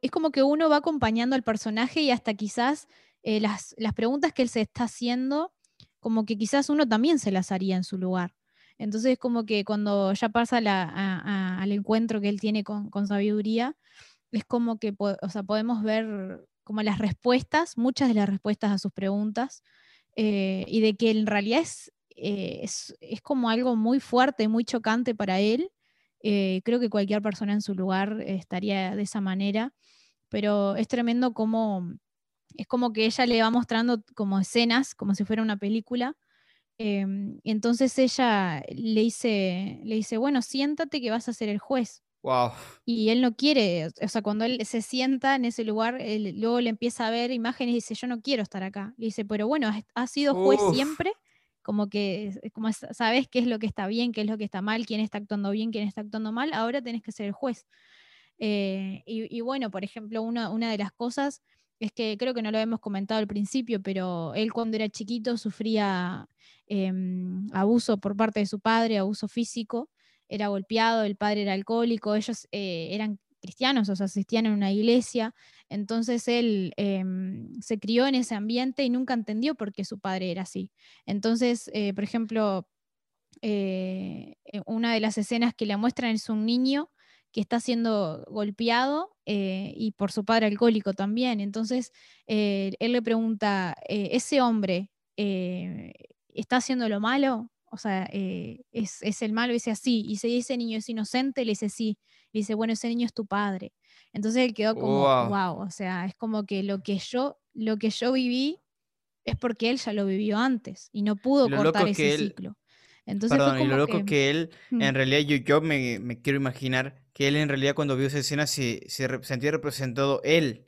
[0.01, 2.87] es como que uno va acompañando al personaje y hasta quizás
[3.23, 5.53] eh, las, preguntas que él se está haciendo,
[5.99, 8.35] como que quizás uno también se las haría en su lugar.
[8.77, 13.75] Entonces, como que cuando ya pasa al encuentro que él tiene con, sabiduría,
[14.31, 19.63] es como que podemos ver como las respuestas, muchas de las respuestas a sus preguntas,
[20.15, 21.65] eh, y de que en realidad
[22.15, 25.71] eh, es, es, como algo muy fuerte, muy chocante para él.
[26.21, 29.73] creo que cualquier persona en su lugar estaría de esa manera,
[30.29, 31.93] pero es tremendo como
[32.57, 36.15] es como que ella le va mostrando como escenas, como si fuera una película.
[36.77, 42.03] Entonces ella le dice, le dice, bueno, siéntate que vas a ser el juez.
[42.23, 42.51] Wow.
[42.85, 45.99] Y él no quiere, o sea, cuando él se sienta en ese lugar,
[46.35, 48.93] luego le empieza a ver imágenes y dice, yo no quiero estar acá.
[48.97, 51.13] Le dice, pero bueno, has, sido juez siempre,
[51.63, 54.61] como que como sabes qué es lo que está bien, qué es lo que está
[54.61, 57.65] mal, quién está actuando bien, quién está actuando mal, ahora tenés que ser el juez.
[58.37, 61.41] Eh, y, bueno, por ejemplo, una de las cosas
[61.81, 65.35] es que creo que no lo hemos comentado al principio, pero él cuando era chiquito
[65.35, 66.29] sufría
[66.67, 69.89] em, abuso por parte de su padre, abuso físico,
[70.31, 74.71] era golpeado, el padre era alcohólico, ellos eh, eran cristianos, o sea, asistían en una
[74.71, 75.35] iglesia,
[75.67, 80.31] entonces él em, se crió en ese ambiente y nunca entendió por qué su padre
[80.31, 80.71] era así.
[81.05, 82.65] Entonces, eh, por ejemplo,
[83.41, 86.91] eh, una de las escenas que le muestran es un niño
[87.33, 91.39] que está siendo golpeado y por su padre alcohólico también.
[91.39, 91.93] Entonces,
[92.27, 99.53] él le pregunta, ese hombre está haciendo lo malo, o sea, eh, es, el malo,
[99.53, 101.97] y dice así, y si ese niño es inocente, le dice sí,
[102.33, 103.73] le dice, bueno, ese niño es tu padre.
[104.11, 107.89] Entonces él quedó como, wow, o sea, es como que lo que yo, lo que
[107.89, 108.59] yo viví
[109.23, 112.57] es porque él ya lo vivió antes y no pudo cortar ese ciclo.
[113.05, 117.29] Entonces Perdón, y lo loco que, él, en realidad yo, yo me, quiero imaginar que
[117.29, 120.67] él en realidad cuando vio esa escena se, se sentía representado él.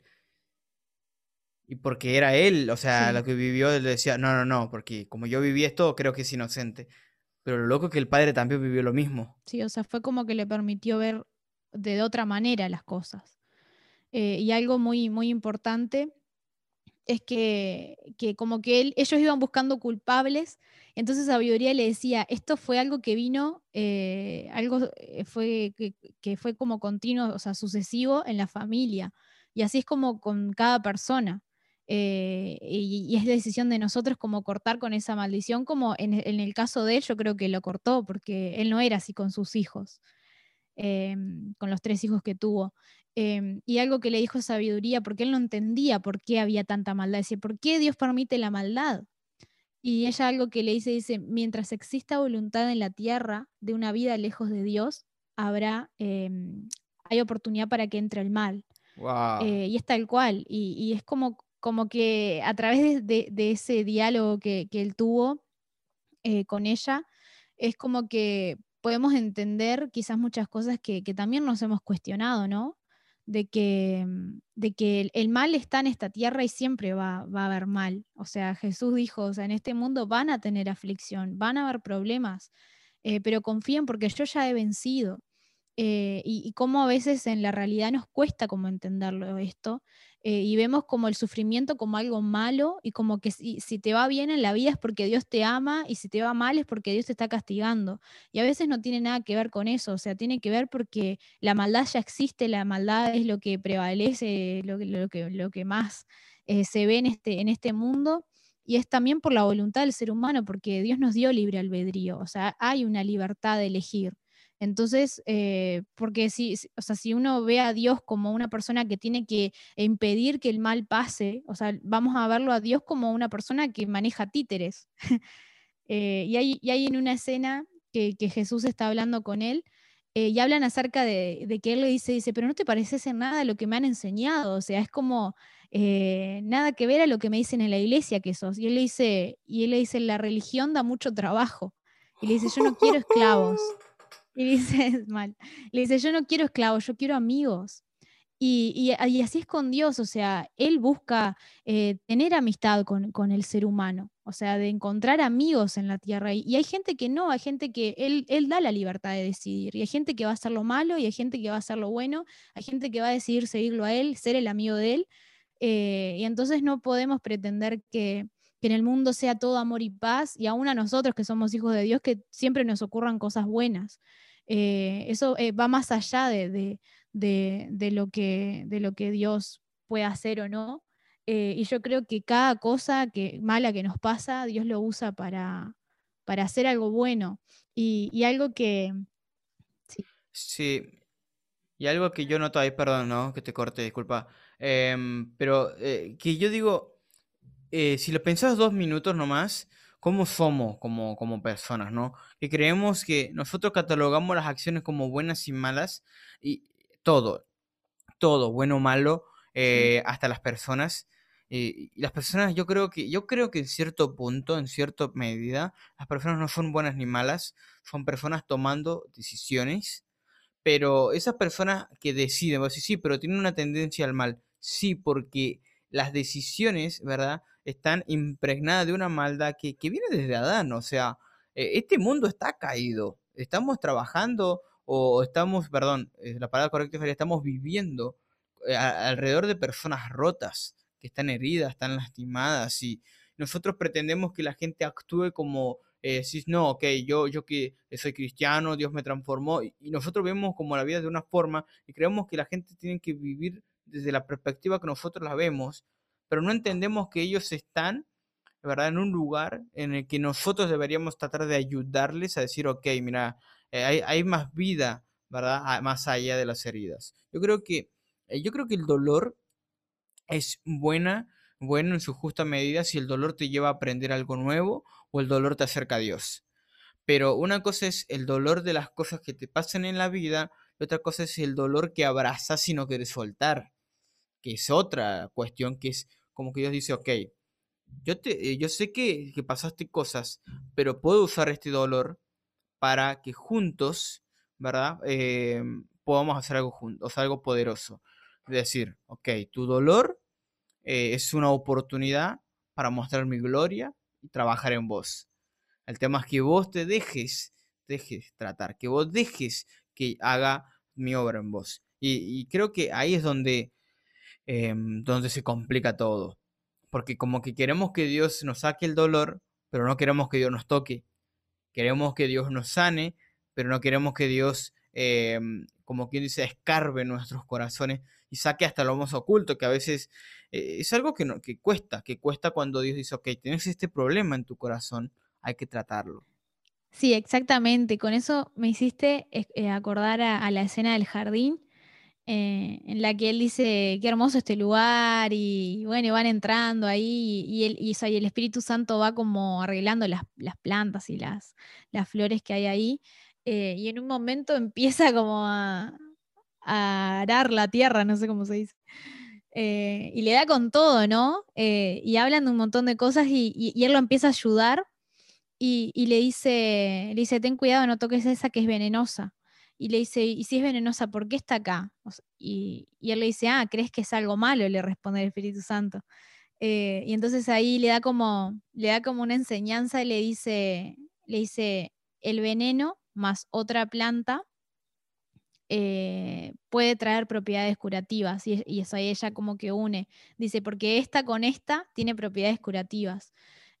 [1.66, 5.08] Y porque era él, o sea, lo que vivió, él decía, no, no, no, porque
[5.08, 6.88] como yo viví esto, creo que es inocente.
[7.42, 9.36] Pero lo loco es que el padre también vivió lo mismo.
[9.46, 11.26] Sí, o sea, fue como que le permitió ver
[11.72, 13.38] de otra manera las cosas.
[14.12, 16.12] Eh, y algo muy, muy importante
[17.06, 17.96] es que,
[18.36, 20.58] como que él, ellos iban buscando culpables,
[20.94, 26.36] entonces sabiduría le decía, esto fue algo que vino, eh, algo eh, fue que, que,
[26.36, 29.12] fue como continuo, o sea, sucesivo en la familia.
[29.52, 31.42] Y así es como con cada persona.
[31.86, 36.84] Eh, y, es decisión de nosotros como cortar con esa maldición, como en, el caso
[36.84, 40.00] de él yo creo que lo cortó, porque él no era así con sus hijos,
[40.76, 42.74] em, con los tres hijos que tuvo.
[43.16, 46.94] Em, y algo que le dijo sabiduría, porque él no entendía por qué había tanta
[46.94, 49.04] maldad, decía, ¿por qué Dios permite la maldad?
[49.82, 53.92] Y ella algo que le dice, dice, mientras exista voluntad en la tierra de una
[53.92, 55.04] vida lejos de Dios,
[55.36, 56.68] habrá, em,
[57.04, 58.64] hay oportunidad para que entre el mal.
[59.42, 60.44] Eh, y es tal cual.
[60.48, 65.42] y, es como como que a través de, ese diálogo que, él tuvo
[66.22, 67.06] eh, con ella,
[67.56, 72.76] es como que podemos entender quizás muchas cosas que, también nos hemos cuestionado, ¿no?
[73.24, 77.46] De que, mm, de que el, mal está en esta tierra y siempre va, a
[77.46, 78.04] haber mal.
[78.12, 81.66] O sea, Jesús dijo, o sea, en este mundo van a tener aflicción, van a
[81.66, 82.52] haber problemas,
[83.04, 85.20] eh, pero confíen porque yo ya he vencido.
[85.78, 89.82] Eh, y, y cómo a veces en la realidad nos cuesta como entenderlo esto,
[90.26, 94.08] eh, y vemos como el sufrimiento como algo malo y como que si, te va
[94.08, 96.64] bien en la vida es porque Dios te ama y si te va mal es
[96.64, 98.00] porque Dios te está castigando.
[98.32, 100.68] Y a veces no tiene nada que ver con eso, o sea, tiene que ver
[100.68, 105.50] porque la maldad ya existe, la maldad es lo que prevalece, lo, lo, que, lo
[105.50, 106.06] que más
[106.46, 108.24] eh, se ve en este, en este mundo.
[108.64, 112.18] Y es también por la voluntad del ser humano, porque Dios nos dio libre albedrío,
[112.18, 114.14] o sea, hay una libertad de elegir.
[114.60, 118.96] Entonces, eh, porque si, o sea, si uno ve a Dios como una persona que
[118.96, 123.12] tiene que impedir que el mal pase, o sea, vamos a verlo a Dios como
[123.12, 124.88] una persona que maneja títeres.
[125.86, 129.64] Eh, y, hay, y, hay, en una escena que, Jesús está hablando con él,
[130.14, 133.18] eh, y hablan acerca de, que él le dice, dice, pero no te pareces en
[133.18, 135.36] nada lo que me han enseñado, o sea, es como
[135.70, 138.58] nada que ver a lo que me dicen en la iglesia que sos.
[138.58, 141.74] Y él le dice, y él le dice, la religión da mucho trabajo.
[142.22, 143.60] Y le dice, yo no quiero esclavos.
[144.36, 145.36] Y dice, mal,
[145.72, 147.84] le dice, yo no quiero esclavos, yo quiero amigos.
[148.38, 153.30] Y, y, así es con Dios, o sea, Él busca eh, tener amistad con, con,
[153.30, 156.34] el ser humano, o sea, de encontrar amigos en la tierra.
[156.34, 159.74] Y, hay gente que no, hay gente que él, él, da la libertad de decidir.
[159.76, 161.60] Y hay gente que va a hacer lo malo y hay gente que va a
[161.60, 162.24] hacer lo bueno.
[162.54, 165.08] Hay gente que va a decidir seguirlo a Él, ser el amigo de Él.
[165.60, 168.28] Eh, y entonces no podemos pretender que,
[168.60, 171.54] que en el mundo sea todo amor y paz, y aún a nosotros que somos
[171.54, 174.00] hijos de Dios, que siempre nos ocurran cosas buenas.
[174.46, 176.78] Eh, eso eh, va más allá de,
[177.12, 180.84] lo que, de lo que Dios puede hacer o no.
[181.26, 185.12] Eh, y yo creo que cada cosa que, mala que nos pasa, Dios lo usa
[185.12, 185.74] para,
[186.24, 187.40] para hacer algo bueno.
[187.74, 188.92] Y, algo que...
[190.32, 190.90] Sí.
[191.78, 193.32] Y algo que yo noto ahí, perdón, ¿no?
[193.32, 194.28] Que te corte, disculpa.
[194.58, 196.98] Em, pero que yo digo,
[197.70, 199.68] si lo pensás dos minutos nomás,
[200.04, 202.12] cómo somos como, como personas, ¿no?
[202.38, 206.04] Que creemos que nosotros catalogamos las acciones como buenas y malas
[206.42, 206.64] y
[207.02, 207.46] todo,
[208.18, 211.08] todo, bueno o malo, eh, hasta las personas.
[211.48, 215.72] y las personas, yo creo que, yo creo que en cierto punto, en cierta medida,
[215.98, 220.04] las personas no son buenas ni malas, son personas tomando decisiones,
[220.62, 225.62] pero esas personas que deciden, decir, sí, pero tienen una tendencia al mal, sí, porque
[225.94, 227.42] las decisiones, ¿verdad?
[227.64, 230.72] están impregnadas de una maldad que, viene desde Adán.
[230.72, 231.18] O sea,
[231.54, 233.16] eh, este mundo está caído.
[233.34, 238.16] Estamos trabajando o estamos, perdón, eh, la palabra correcta es estamos viviendo
[238.66, 243.00] eh, alrededor de personas rotas, que están heridas, están lastimadas y
[243.36, 245.78] nosotros pretendemos que la gente actúe como
[246.22, 250.76] si no, ok, yo, yo que soy cristiano, Dios me transformó, y, nosotros vemos como
[250.76, 254.26] la vida de una forma y creemos que la gente tiene que vivir desde la
[254.26, 255.84] perspectiva que nosotros la vemos,
[256.28, 258.06] pero no entendemos que ellos están,
[258.62, 262.86] ¿verdad?, en un lugar en el que nosotros deberíamos tratar de ayudarles a decir, ok,
[263.02, 263.36] mira,
[263.70, 267.14] eh, hay, más vida, ¿verdad?, más allá de las heridas.
[267.32, 267.90] Yo creo que,
[268.28, 269.36] eh, yo creo que el dolor
[270.28, 271.28] es buena,
[271.60, 275.20] bueno en su justa medida si el dolor te lleva a aprender algo nuevo o
[275.20, 276.44] el dolor te acerca a Dios.
[277.04, 280.50] Pero una cosa es el dolor de las cosas que te pasan en la vida
[280.78, 283.72] y otra cosa es el dolor que abrazas y no quieres soltar,
[284.44, 287.08] que es otra cuestión que es como que Dios dice, ok,
[288.02, 290.42] yo, te, eh, yo sé que, que pasaste cosas,
[290.74, 292.20] pero puedo usar este dolor
[292.78, 294.22] para que juntos,
[294.58, 294.98] ¿verdad?
[295.06, 295.62] Eh,
[296.04, 298.02] podamos hacer algo juntos, o sea, algo poderoso.
[298.46, 300.20] Decir, ok, tu dolor
[300.82, 302.40] eh, es una oportunidad
[302.74, 305.30] para mostrar mi gloria y trabajar en vos.
[305.86, 307.54] El tema es que vos te dejes,
[307.88, 311.82] dejes tratar, que vos dejes que haga mi obra en vos.
[312.06, 313.72] Y, creo que ahí es donde,
[314.46, 316.38] em, donde se complica todo.
[316.90, 320.50] Porque como que queremos que Dios nos saque el dolor, pero no queremos que Dios
[320.50, 321.04] nos toque.
[321.72, 323.16] Queremos que Dios nos sane,
[323.54, 328.84] pero no queremos que Dios, em, como quien dice, escarbe nuestros corazones y saque hasta
[328.84, 330.10] lo más oculto, que a veces
[330.52, 333.88] eh, es algo que, no, que cuesta, que cuesta cuando Dios dice, ok, tienes este
[333.88, 336.24] problema en tu corazón, hay que tratarlo.
[336.94, 337.98] Sí, exactamente.
[337.98, 341.60] Con eso me hiciste eh, acordar a, la escena del jardín,
[342.26, 347.44] eh, en la que él dice, qué hermoso este lugar, y bueno, van entrando ahí,
[347.46, 350.22] y, el, y, el Espíritu Santo va como arreglando las,
[350.62, 351.54] plantas y las,
[352.06, 353.00] flores que hay ahí,
[353.44, 355.92] y en un momento empieza como a,
[356.66, 358.74] arar la tierra, no sé cómo se dice.
[359.54, 361.44] Eh, y le da con todo, ¿no?
[361.54, 364.84] Eh, y hablan de un montón de cosas y, él lo empieza a ayudar
[365.58, 369.34] y, le, dice, le dice, ten cuidado, no toques esa que es venenosa.
[369.78, 371.90] Y le dice, ¿y si es venenosa, por qué está acá?
[372.38, 374.68] y, él le dice, ah, ¿crees que es algo malo?
[374.68, 376.00] Le responde el Espíritu Santo.
[376.60, 380.96] Eh, y entonces ahí le da como, le da como una enseñanza y le dice,
[381.26, 384.42] le dice, el veneno más otra planta
[385.68, 390.08] eh, puede traer propiedades curativas y, eso ahí ella como que une.
[390.38, 393.32] Dice, porque esta con esta tiene propiedades curativas.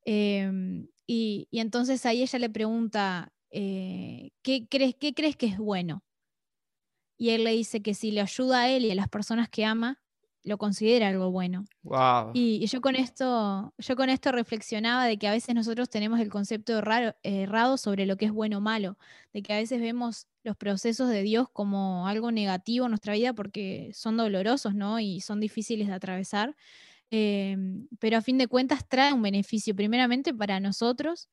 [0.04, 6.02] Em, y, entonces ahí ella le pregunta, eh, ¿qué, crees, ¿qué crees que es bueno?
[7.16, 9.64] Y él le dice que si le ayuda a él y a las personas que
[9.64, 10.02] ama,
[10.42, 11.64] lo considera algo bueno.
[12.34, 16.30] Y, yo con esto, yo con esto reflexionaba de que a veces nosotros tenemos el
[16.30, 16.82] concepto
[17.22, 18.98] errado sobre lo que es bueno o malo,
[19.32, 23.32] de que a veces vemos los procesos de Dios como algo negativo en nuestra vida
[23.32, 24.98] porque son dolorosos, ¿no?
[24.98, 26.56] Y son difíciles de atravesar.
[27.10, 31.28] Em, pero a fin de cuentas trae un beneficio primeramente para nosotros,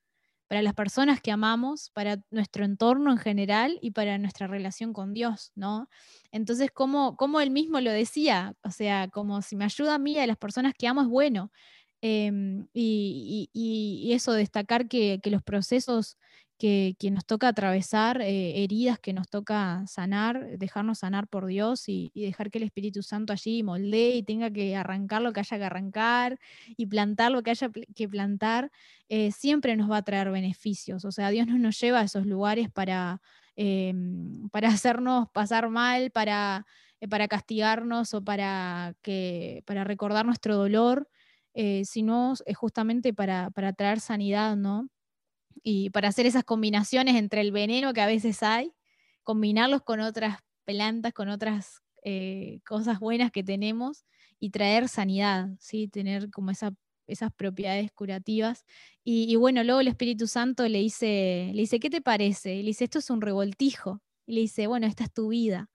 [0.51, 5.13] para las personas que amamos, para nuestro entorno en general y para nuestra relación con
[5.13, 5.87] Dios, ¿no?
[6.33, 10.11] Entonces, como, como él mismo lo decía, o sea, como si me ayuda a mí
[10.11, 11.53] y a las personas que amo es bueno.
[12.01, 16.17] Em, y, eso, destacar que, que los procesos
[16.61, 22.11] que, nos toca atravesar, eh, heridas que nos toca sanar, dejarnos sanar por Dios y,
[22.13, 25.63] dejar que el Espíritu Santo allí moldee y tenga que arrancar lo que haya que
[25.63, 26.39] arrancar
[26.77, 28.71] y plantar lo que haya que plantar,
[29.09, 31.03] eh, siempre nos va a traer beneficios.
[31.03, 33.21] O sea, Dios no nos lleva a esos lugares para,
[33.55, 36.67] em, para hacernos pasar mal, para,
[36.99, 41.07] eh, para castigarnos o para, que, para recordar nuestro dolor.
[41.83, 44.87] sino justamente para, para traer sanidad, ¿no?
[45.63, 48.73] Y para hacer esas combinaciones entre el veneno que a veces hay,
[49.23, 54.05] combinarlos con otras plantas, con otras eh, cosas buenas que tenemos
[54.39, 55.87] y traer sanidad, ¿sí?
[55.87, 56.73] tener como esa,
[57.07, 58.65] esas propiedades curativas.
[59.03, 62.55] Y, bueno, luego el Espíritu Santo le dice, le dice, ¿qué te parece?
[62.55, 64.01] Y le dice, esto es un revoltijo.
[64.25, 65.69] Y le dice, bueno, esta es tu vida.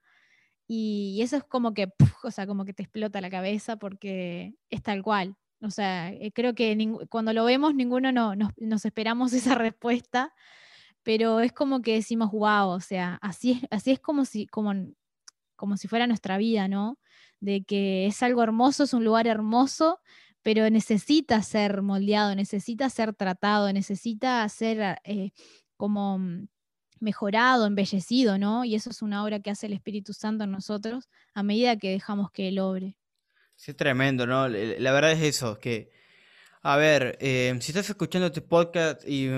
[0.68, 1.88] Y, eso es como que,
[2.24, 5.36] o sea, como que te explota la cabeza porque es tal cual.
[5.60, 6.76] O sea, eh, creo que
[7.08, 10.34] cuando lo vemos ninguno no, nos, esperamos esa respuesta,
[11.02, 14.72] pero es como que decimos, wow, o sea, así es, así es como, si, como,
[15.56, 16.98] como si fuera nuestra vida, ¿no?
[17.40, 20.00] De que es algo hermoso, es un lugar hermoso,
[20.42, 25.32] pero necesita ser moldeado, necesita ser tratado, necesita ser eh,
[25.76, 26.20] como
[27.00, 28.64] mejorado, embellecido, ¿no?
[28.64, 31.90] Y eso es una obra que hace el Espíritu Santo en nosotros a medida que
[31.90, 32.96] dejamos que Él obre.
[33.56, 34.48] Es tremendo, ¿no?
[34.48, 35.90] La verdad es eso, que,
[36.62, 39.28] a ver, em, si estás escuchando este podcast y,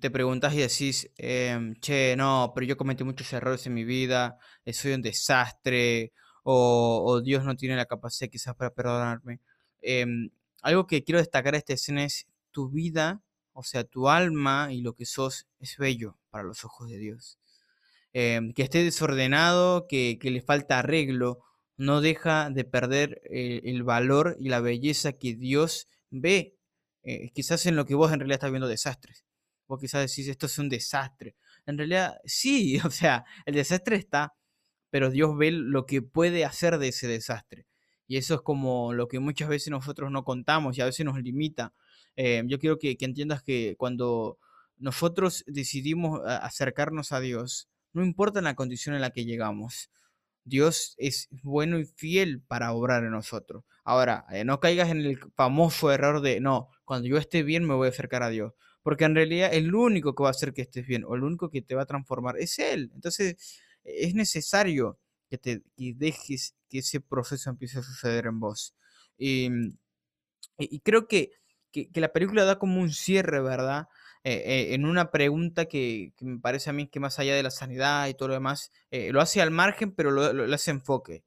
[0.00, 4.38] te preguntas y decís, em, che, no, pero yo cometí muchos errores en mi vida,
[4.64, 6.12] eh, soy un desastre,
[6.42, 9.40] o, Dios no tiene la capacidad quizás para perdonarme.
[9.82, 10.30] Em,
[10.62, 14.80] algo que quiero destacar de esta escena es tu vida, o sea, tu alma y
[14.82, 17.38] lo que sos es bello para los ojos de Dios.
[18.12, 21.47] que esté desordenado, que, que le falta arreglo,
[21.78, 26.56] no deja de perder eh, el valor y la belleza que Dios ve.
[27.04, 29.24] Eh, quizás en lo que vos en realidad estás viendo desastres.
[29.68, 31.36] Vos quizás decís, esto es un desastre.
[31.66, 34.34] En realidad, sí, o sea, el desastre está,
[34.90, 37.66] pero Dios ve lo que puede hacer de ese desastre.
[38.08, 41.22] Y eso es como lo que muchas veces nosotros no contamos y a veces nos
[41.22, 41.74] limita.
[42.16, 44.38] Eh, yo quiero que, que entiendas que cuando
[44.78, 49.90] nosotros decidimos acercarnos a Dios, no importa la condición en la que llegamos,
[50.48, 53.64] Dios es bueno y fiel para obrar en nosotros.
[53.84, 57.74] Ahora, eh, no caigas en el famoso error de, no, cuando yo esté bien me
[57.74, 58.52] voy a acercar a Dios.
[58.82, 61.50] Porque en realidad el único que va a hacer que estés bien o el único
[61.50, 62.90] que te va a transformar es Él.
[62.94, 63.36] Entonces
[63.84, 68.74] es necesario que te dejes que ese proceso empiece a suceder en vos.
[69.16, 69.50] Y,
[70.82, 71.32] creo que,
[71.72, 73.88] que, la película da como un cierre, ¿verdad?
[74.24, 77.50] Eh, eh, en una pregunta que, me parece a mí que más allá de la
[77.50, 81.24] sanidad y todo lo demás, eh, lo hace al margen, pero lo, hace enfoque.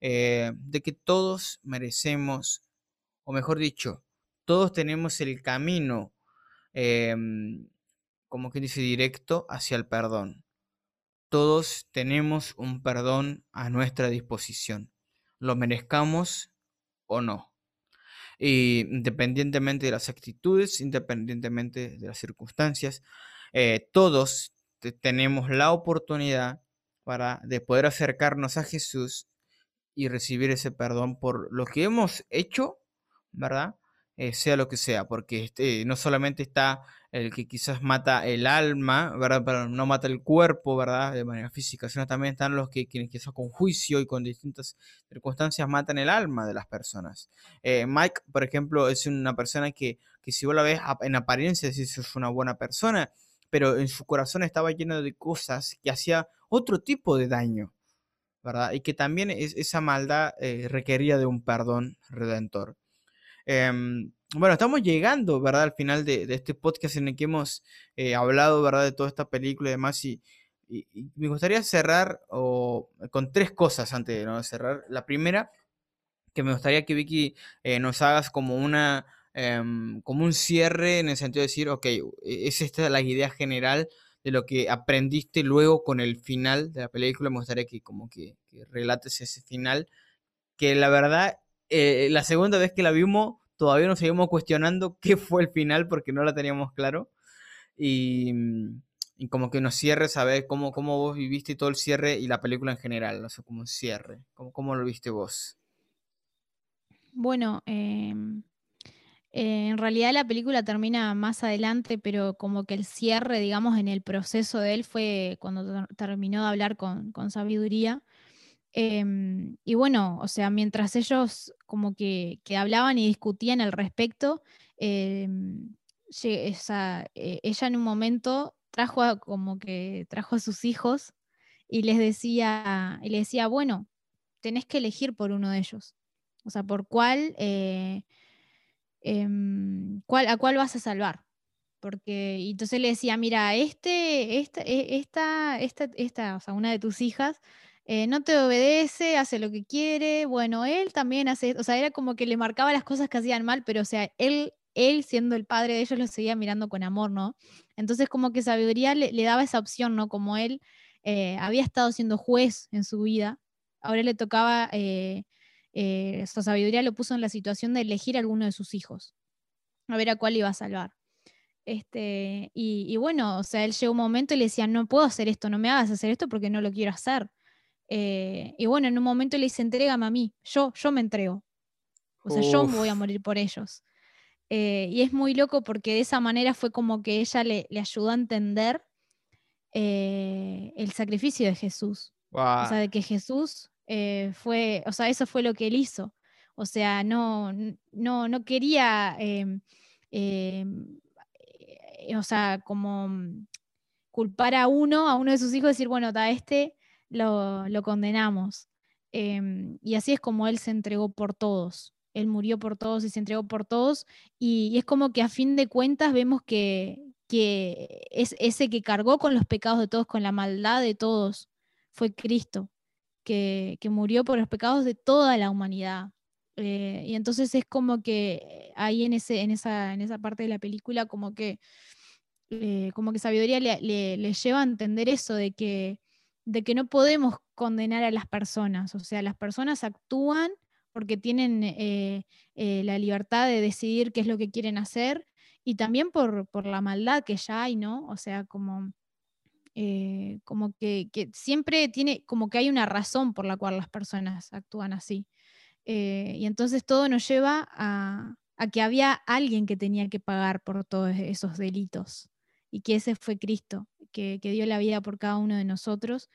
[0.00, 2.62] de que todos merecemos,
[3.24, 4.04] o mejor dicho,
[4.44, 6.12] todos tenemos el camino,
[6.74, 7.68] em,
[8.28, 10.44] como que dice, directo hacia el perdón.
[11.30, 14.92] Todos tenemos un perdón a nuestra disposición,
[15.38, 16.52] lo merezcamos
[17.06, 17.55] o no.
[18.38, 23.02] Y independientemente de las actitudes, independientemente de las circunstancias,
[23.52, 24.52] eh, todos
[25.00, 26.60] tenemos la oportunidad
[27.04, 29.28] para de poder acercarnos a Jesús
[29.94, 32.78] y recibir ese perdón por lo que hemos hecho,
[33.32, 33.76] ¿verdad?
[34.18, 36.80] Eh, sea lo que sea, porque este, no solamente está
[37.12, 39.42] el que quizás mata el alma, ¿verdad?
[39.44, 41.12] Pero no mata el cuerpo, ¿verdad?
[41.12, 44.76] De manera física, sino también están los que quienes quizás con juicio y con distintas
[45.08, 47.30] circunstancias matan el alma de las personas.
[47.62, 51.68] Eh, Mike, por ejemplo, es una persona que, que si vos la ves en apariencia,
[51.68, 53.12] decís es una buena persona,
[53.50, 57.74] pero en su corazón estaba lleno de cosas que hacía otro tipo de daño,
[58.42, 58.72] ¿verdad?
[58.72, 62.76] Y que también es, esa maldad eh, requería de un perdón redentor.
[63.46, 65.62] Em, bueno, estamos llegando, ¿verdad?
[65.62, 67.62] Al final de, este podcast en el que hemos
[67.96, 68.82] eh, hablado, ¿verdad?
[68.84, 70.04] De toda esta película y demás.
[70.04, 70.20] Y,
[71.14, 74.84] me gustaría cerrar con tres cosas antes de cerrar.
[74.88, 75.52] La primera,
[76.34, 79.06] que me gustaría que Vicky eh, nos hagas como una...
[79.34, 83.30] Em, como un cierre en el sentido de decir, ok, e, es esta la idea
[83.30, 83.88] general
[84.24, 87.30] de lo que aprendiste luego con el final de la película.
[87.30, 89.88] Me gustaría que como que, que relates ese final,
[90.56, 91.38] que la verdad
[91.68, 95.88] eh, la segunda vez que la vimos, todavía nos seguimos cuestionando qué fue el final
[95.88, 97.10] porque no la teníamos claro.
[97.76, 98.82] Y, mm,
[99.30, 102.72] como que nos cierre, saber cómo, cómo vos viviste todo el cierre y la película
[102.72, 104.20] en general, no sé, como un cierre.
[104.34, 105.56] ¿Cómo, ¿Cómo, lo viste vos?
[107.12, 108.42] Bueno, em,
[109.32, 113.88] eh, en realidad la película termina más adelante, pero como que el cierre, digamos, en
[113.88, 118.02] el proceso de él fue cuando terminó de hablar con, con sabiduría
[118.78, 124.42] Em, y bueno, o sea, mientras ellos como que, hablaban y discutían al respecto,
[124.76, 125.74] em,
[126.22, 131.14] eh, ella en un momento trajo a, como que trajo a sus hijos
[131.68, 133.88] y les decía, y les decía, bueno,
[134.42, 135.94] tenés que elegir por uno de ellos.
[136.44, 138.04] O sea, por cuál, eh,
[139.00, 141.24] em, cuál a cuál vas a salvar.
[141.80, 146.70] Porque, y entonces le decía, mira, este, esta, e, esta, esta, esta, o sea, una
[146.70, 147.40] de tus hijas
[147.88, 151.92] eh, no te obedece, hace lo que quiere, bueno, él también hace, o sea, era
[151.92, 155.36] como que le marcaba las cosas que hacían mal, pero o sea, él, él siendo
[155.36, 157.36] el padre de ellos lo seguía mirando con amor, ¿no?
[157.76, 160.08] Entonces como que sabiduría le, daba esa opción, ¿no?
[160.08, 160.60] Como él
[161.04, 163.38] eh, había estado siendo juez en su vida,
[163.80, 165.24] ahora le tocaba, eh,
[166.26, 169.14] su sabiduría lo puso en la situación de elegir a alguno de sus hijos,
[169.88, 170.92] a ver a cuál iba a salvar.
[171.66, 175.04] Este, y, y, bueno, o sea, él llegó un momento y le decía, no puedo
[175.04, 177.30] hacer esto, no me hagas hacer esto porque no lo quiero hacer.
[177.88, 181.42] Eh, y bueno, en un momento le dice, entrégame a mí, yo, yo me entrego.
[182.24, 183.84] O sea, yo voy a morir por ellos.
[184.50, 188.10] Eh, y es muy loco porque de esa manera fue como que ella le, ayudó
[188.10, 188.84] a entender
[189.72, 192.12] eh, el sacrificio de Jesús.
[192.32, 193.70] O sea, de que Jesús
[194.34, 196.12] fue, o sea, eso fue lo que él hizo.
[196.56, 197.52] O sea, no,
[197.92, 199.60] no, no quería, em,
[200.10, 200.98] em,
[202.16, 203.46] o sea, como mm,
[204.10, 206.75] culpar a uno, a uno de sus hijos, decir, bueno, da este
[207.10, 208.68] lo, condenamos.
[209.12, 211.94] Em, y así es como Él se entregó por todos.
[212.14, 214.06] Él murió por todos y se entregó por todos.
[214.38, 219.18] Y, es como que a fin de cuentas vemos que, que es ese que cargó
[219.18, 221.48] con los pecados de todos, con la maldad de todos,
[221.92, 222.70] fue Cristo,
[223.24, 226.10] que, murió por los pecados de toda la humanidad.
[226.56, 230.48] Eh, y entonces es como que ahí en, ese, en, esa, en esa parte de
[230.48, 231.58] la película, como que,
[232.50, 235.98] eh, como que sabiduría le, lleva a entender eso de que
[236.46, 240.50] de que no podemos condenar a las personas, o sea, las personas actúan
[240.92, 242.24] porque tienen eh,
[242.54, 245.26] eh, la libertad de decidir qué es lo que quieren hacer
[245.62, 248.06] y también por, la maldad que ya hay, ¿no?
[248.06, 248.92] O sea, como,
[249.74, 254.52] eh, como que, siempre tiene, como que hay una razón por la cual las personas
[254.52, 255.26] actúan así.
[255.84, 258.36] Y entonces todo nos lleva a,
[258.72, 262.30] que había alguien que tenía que pagar por todos esos delitos
[262.70, 266.30] y que ese fue Cristo, que, dio la vida por cada uno de nosotros.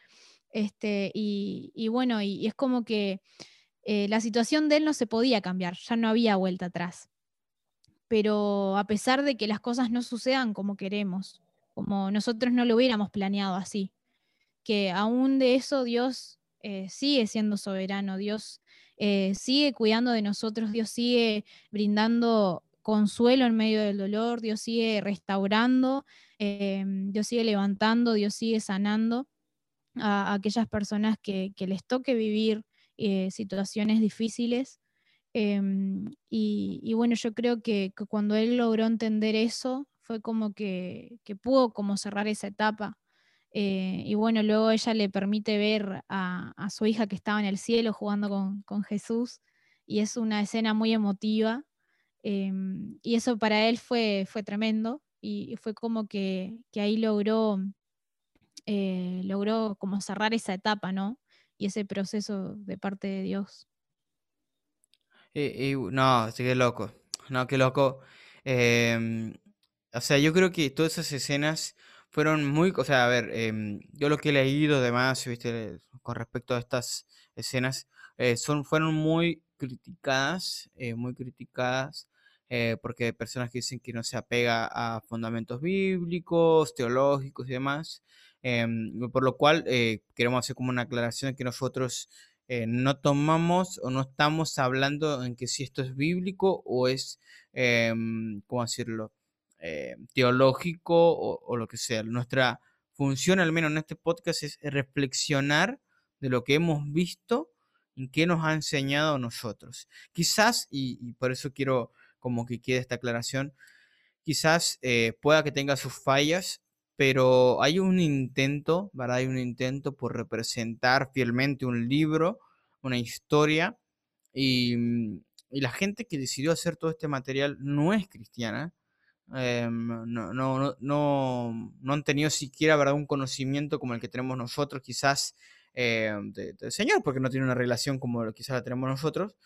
[0.52, 3.22] Este, y, bueno, y, es como que
[3.84, 7.10] eh, la situación de él no se podía cambiar, ya no había vuelta atrás.
[8.08, 11.42] Pero a pesar de que las cosas no sucedan como queremos,
[11.74, 13.94] como nosotros no lo hubiéramos planeado así,
[14.64, 18.62] que aún de eso Dios eh, sigue siendo soberano, Dios
[18.98, 25.02] eh, sigue cuidando de nosotros, Dios sigue brindando consuelo en medio del dolor, Dios sigue
[25.02, 26.06] restaurando,
[26.40, 29.28] em, Dios sigue levantando, Dios sigue sanando
[29.96, 32.64] a, aquellas personas que, les toque vivir
[32.98, 34.80] eh, situaciones difíciles.
[35.34, 41.72] Em, y, bueno, yo creo que, cuando él logró entender eso, fue como que, pudo
[41.74, 42.98] como cerrar esa etapa
[43.54, 47.58] eh, y bueno, luego ella le permite ver a, su hija que estaba en el
[47.58, 48.30] cielo jugando
[48.66, 49.42] con, Jesús
[49.86, 51.64] y es una escena muy emotiva.
[52.24, 57.60] Em, y eso para él fue, fue tremendo y fue como que, ahí logró,
[58.66, 61.20] eh, logró como cerrar esa etapa, ¿no?
[61.58, 63.68] Y ese proceso de parte de Dios.
[65.34, 66.92] Y, no, qué loco.
[67.30, 68.02] No, qué loco.
[68.44, 69.34] Em,
[69.94, 71.76] o sea, yo creo que todas esas escenas
[72.10, 76.16] fueron muy, o sea, a ver, em, yo lo que he leído demás, viste, con
[76.16, 82.10] respecto a estas escenas, eh, son, fueron muy criticadas, eh, muy criticadas,
[82.52, 87.54] eh, porque hay personas que dicen que no se apega a fundamentos bíblicos, teológicos y
[87.54, 88.04] demás,
[88.44, 89.64] em, por lo cual
[90.16, 92.10] queremos hacer como una aclaración de que nosotros
[92.68, 97.20] no tomamos o no estamos hablando en que si esto es bíblico o es,
[97.54, 99.14] em, ¿cómo decirlo?
[99.64, 102.02] Eh, teológico o, lo que sea.
[102.02, 102.60] Nuestra
[102.94, 105.80] función, al menos en este podcast, es reflexionar
[106.20, 107.52] de lo que hemos visto
[107.94, 109.88] y qué nos ha enseñado a nosotros.
[110.14, 111.92] Quizás, y, por eso quiero
[112.22, 113.54] como que quede esta aclaración,
[114.24, 116.62] quizás eh, pueda que tenga sus fallas,
[116.96, 119.18] pero hay un intento, ¿verdad?
[119.18, 122.40] Hay un intento por representar fielmente un libro,
[122.82, 123.78] una historia,
[124.34, 124.76] y,
[125.50, 128.74] y la gente que decidió hacer todo este material no es cristiana,
[129.34, 132.96] Em, no, no, no, no, han tenido siquiera ¿verdad?
[132.96, 135.36] un conocimiento como el que tenemos nosotros, quizás
[135.74, 139.38] em, del Señor, porque no tiene una relación como quizás la tenemos nosotros,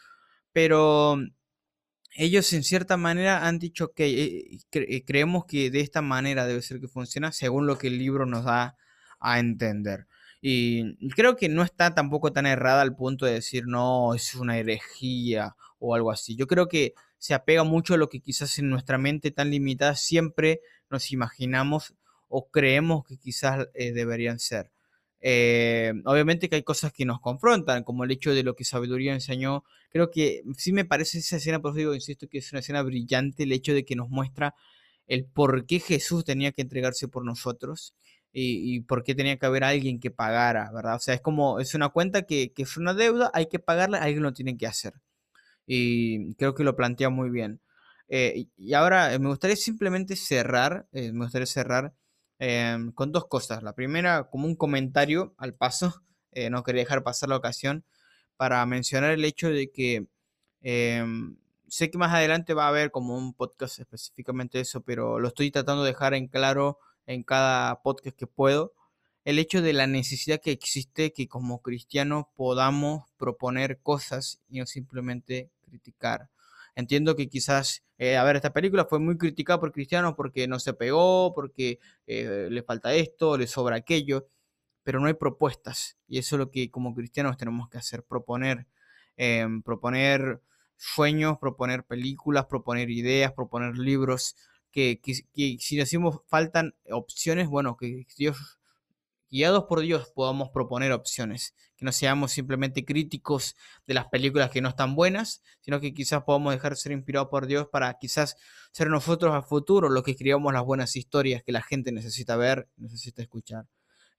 [0.52, 1.18] pero
[2.16, 6.80] ellos en cierta manera han dicho que eh, creemos que de esta manera debe ser
[6.80, 8.78] que funciona según lo que el libro nos da
[9.20, 10.08] a entender.
[10.42, 14.58] Y creo que no está tampoco tan errada al punto de decir, no, es una
[14.58, 16.36] herejía o algo así.
[16.36, 19.96] Yo creo que se apega mucho a lo que quizás en nuestra mente tan limitada
[19.96, 21.96] siempre nos imaginamos
[22.28, 24.72] o creemos que quizás eh, deberían ser.
[25.28, 29.12] Eh, obviamente que hay cosas que nos confrontan, como el hecho de lo que sabiduría
[29.12, 29.64] enseñó.
[29.90, 32.84] Creo que sí me parece esa escena, por eso digo, insisto, que es una escena
[32.84, 34.54] brillante, el hecho de que nos muestra
[35.08, 37.96] el por qué Jesús tenía que entregarse por nosotros
[38.32, 40.98] y, por qué tenía que haber alguien que pagara, ¿verdad?
[40.98, 44.22] O sea, es como, es una cuenta que, es una deuda, hay que pagarla, alguien
[44.24, 44.94] lo tiene que hacer
[45.66, 47.62] y creo que lo plantea muy bien.
[48.10, 51.96] Eh, y ahora eh, me gustaría simplemente cerrar, me gustaría cerrar
[52.40, 53.64] em, con dos cosas.
[53.64, 56.02] La primera, como un comentario al paso,
[56.52, 57.86] no quería dejar pasar la ocasión
[58.38, 60.08] para mencionar el hecho de que
[60.62, 65.30] em, sé que más adelante va a haber como un podcast específicamente eso, pero lo
[65.30, 68.74] estoy tratando de dejar en claro en cada podcast que puedo
[69.26, 74.68] el hecho de la necesidad que existe que como cristianos podamos proponer cosas y no
[74.68, 76.30] simplemente criticar.
[76.76, 80.60] Entiendo que quizás, eh, a ver, esta película fue muy criticada por cristianos porque no
[80.60, 84.28] se pegó, porque eh, le falta esto, le sobra aquello,
[84.84, 85.98] pero no hay propuestas.
[86.08, 88.68] Y eso es lo que como cristianos tenemos que hacer, proponer,
[89.18, 90.42] em, proponer
[90.78, 94.36] sueños, proponer películas, proponer ideas, proponer libros,
[94.72, 95.14] que, que
[95.60, 98.60] si decimos faltan opciones, bueno, que Dios
[99.30, 103.56] guiados por Dios, podamos proponer opciones, que no seamos simplemente críticos
[103.88, 107.30] de las películas que no están buenas, sino que quizás podamos dejar de ser inspirados
[107.30, 108.38] por Dios para quizás
[108.72, 112.68] ser nosotros a futuro los que escribamos las buenas historias que la gente necesita ver,
[112.78, 113.66] necesita escuchar.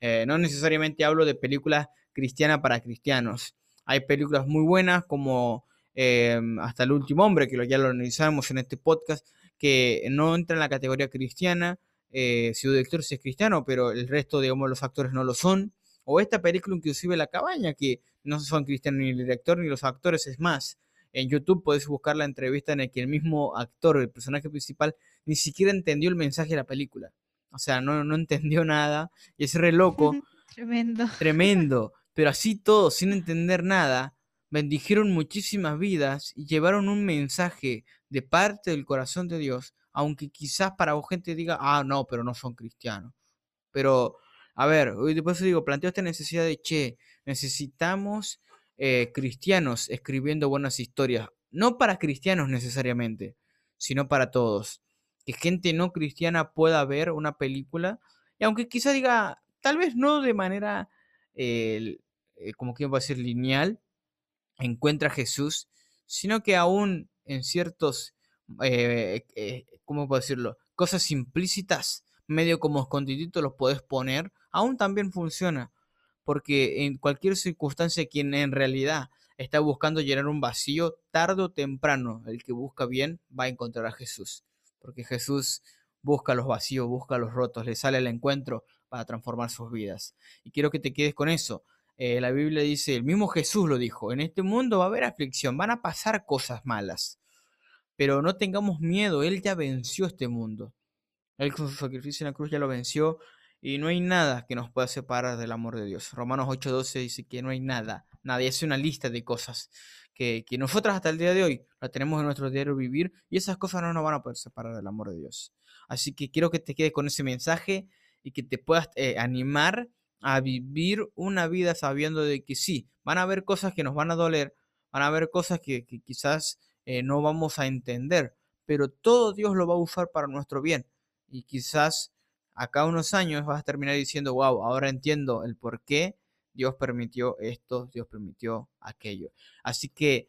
[0.01, 3.57] Eh, no necesariamente hablo de películas cristianas para cristianos.
[3.85, 8.59] Hay películas muy buenas como eh, Hasta el último hombre, que ya lo analizamos en
[8.59, 9.27] este podcast,
[9.59, 11.79] que no entra en la categoría cristiana,
[12.11, 15.73] eh, si un director es cristiano, pero el resto, digamos, los actores no lo son.
[16.05, 19.85] O esta película, inclusive La Cabaña, que no son cristianos ni el director ni los
[19.85, 20.79] actores, es más.
[21.13, 24.95] En YouTube puedes buscar la entrevista en la que el mismo actor, el personaje principal,
[25.25, 27.13] ni siquiera entendió el mensaje de la película.
[27.51, 29.11] O sea, no, no entendió nada.
[29.37, 30.15] Y es re loco.
[30.55, 31.07] Tremendo.
[31.19, 31.93] Tremendo.
[32.15, 34.15] Pero así todo, sin entender nada,
[34.51, 40.73] bendijeron muchísimas vidas y llevaron un mensaje de parte del corazón de Dios, aunque quizás
[40.77, 43.15] para vos gente diga, ah, no, pero no son cristianos.
[43.71, 44.19] Pero,
[44.55, 48.43] a ver, después digo, planteo esta necesidad de, che, necesitamos
[48.77, 53.37] eh, cristianos escribiendo buenas historias, no para cristianos necesariamente,
[53.79, 54.83] sino para todos.
[55.25, 57.99] Que gente no cristiana pueda ver una película,
[58.39, 60.91] y aunque quizá diga, tal vez no de manera,
[61.33, 61.97] eh,
[62.59, 63.81] como que va a decir, lineal,
[64.59, 65.71] encuentra a Jesús,
[66.05, 68.16] sino que aún en ciertos,
[69.85, 70.59] ¿cómo puedo decirlo?
[70.75, 75.73] Cosas implícitas, medio como escondidito los puedes poner, aún también funciona
[76.27, 82.25] porque en cualquier circunstancia quien en realidad está buscando llenar un vacío, tarde o temprano,
[82.27, 84.45] el que busca bien va a encontrar a Jesús,
[84.81, 85.63] porque Jesús
[86.03, 90.17] busca los vacíos, busca los rotos, le sale al encuentro para transformar sus vidas.
[90.43, 91.63] Y quiero que te quedes con eso.
[91.97, 95.05] Eh, la Biblia dice, el mismo Jesús lo dijo, en este mundo va a haber
[95.05, 97.21] aflicción, van a pasar cosas malas,
[97.97, 100.75] pero no tengamos miedo, Él ya venció este mundo.
[101.39, 103.19] Él con su sacrificio en la cruz ya lo venció
[103.61, 106.13] y no hay nada que nos pueda separar del amor de Dios.
[106.13, 109.71] Romanos 8:12 dice que no hay nada, nadie, hace una lista de cosas
[110.15, 113.37] que, que nosotras hasta el día de hoy la tenemos en nuestro diario vivir y
[113.37, 115.53] esas cosas no nos van a poder separar del amor de Dios.
[115.89, 117.89] Así que quiero que te quedes con ese mensaje
[118.23, 119.89] y que te puedas eh, animar
[120.21, 124.11] a vivir una vida sabiendo de que sí, van a haber cosas que nos van
[124.11, 124.57] a doler,
[124.91, 128.35] van a haber cosas que, quizás eh, no vamos a entender,
[128.65, 130.87] pero todo Dios lo va a usar para nuestro bien.
[131.29, 132.13] Y quizás
[132.55, 136.17] acá unos años vas a terminar diciendo, wow, ahora entiendo el por qué
[136.55, 139.31] Dios permitió esto, Dios permitió aquello.
[139.63, 140.29] Así que,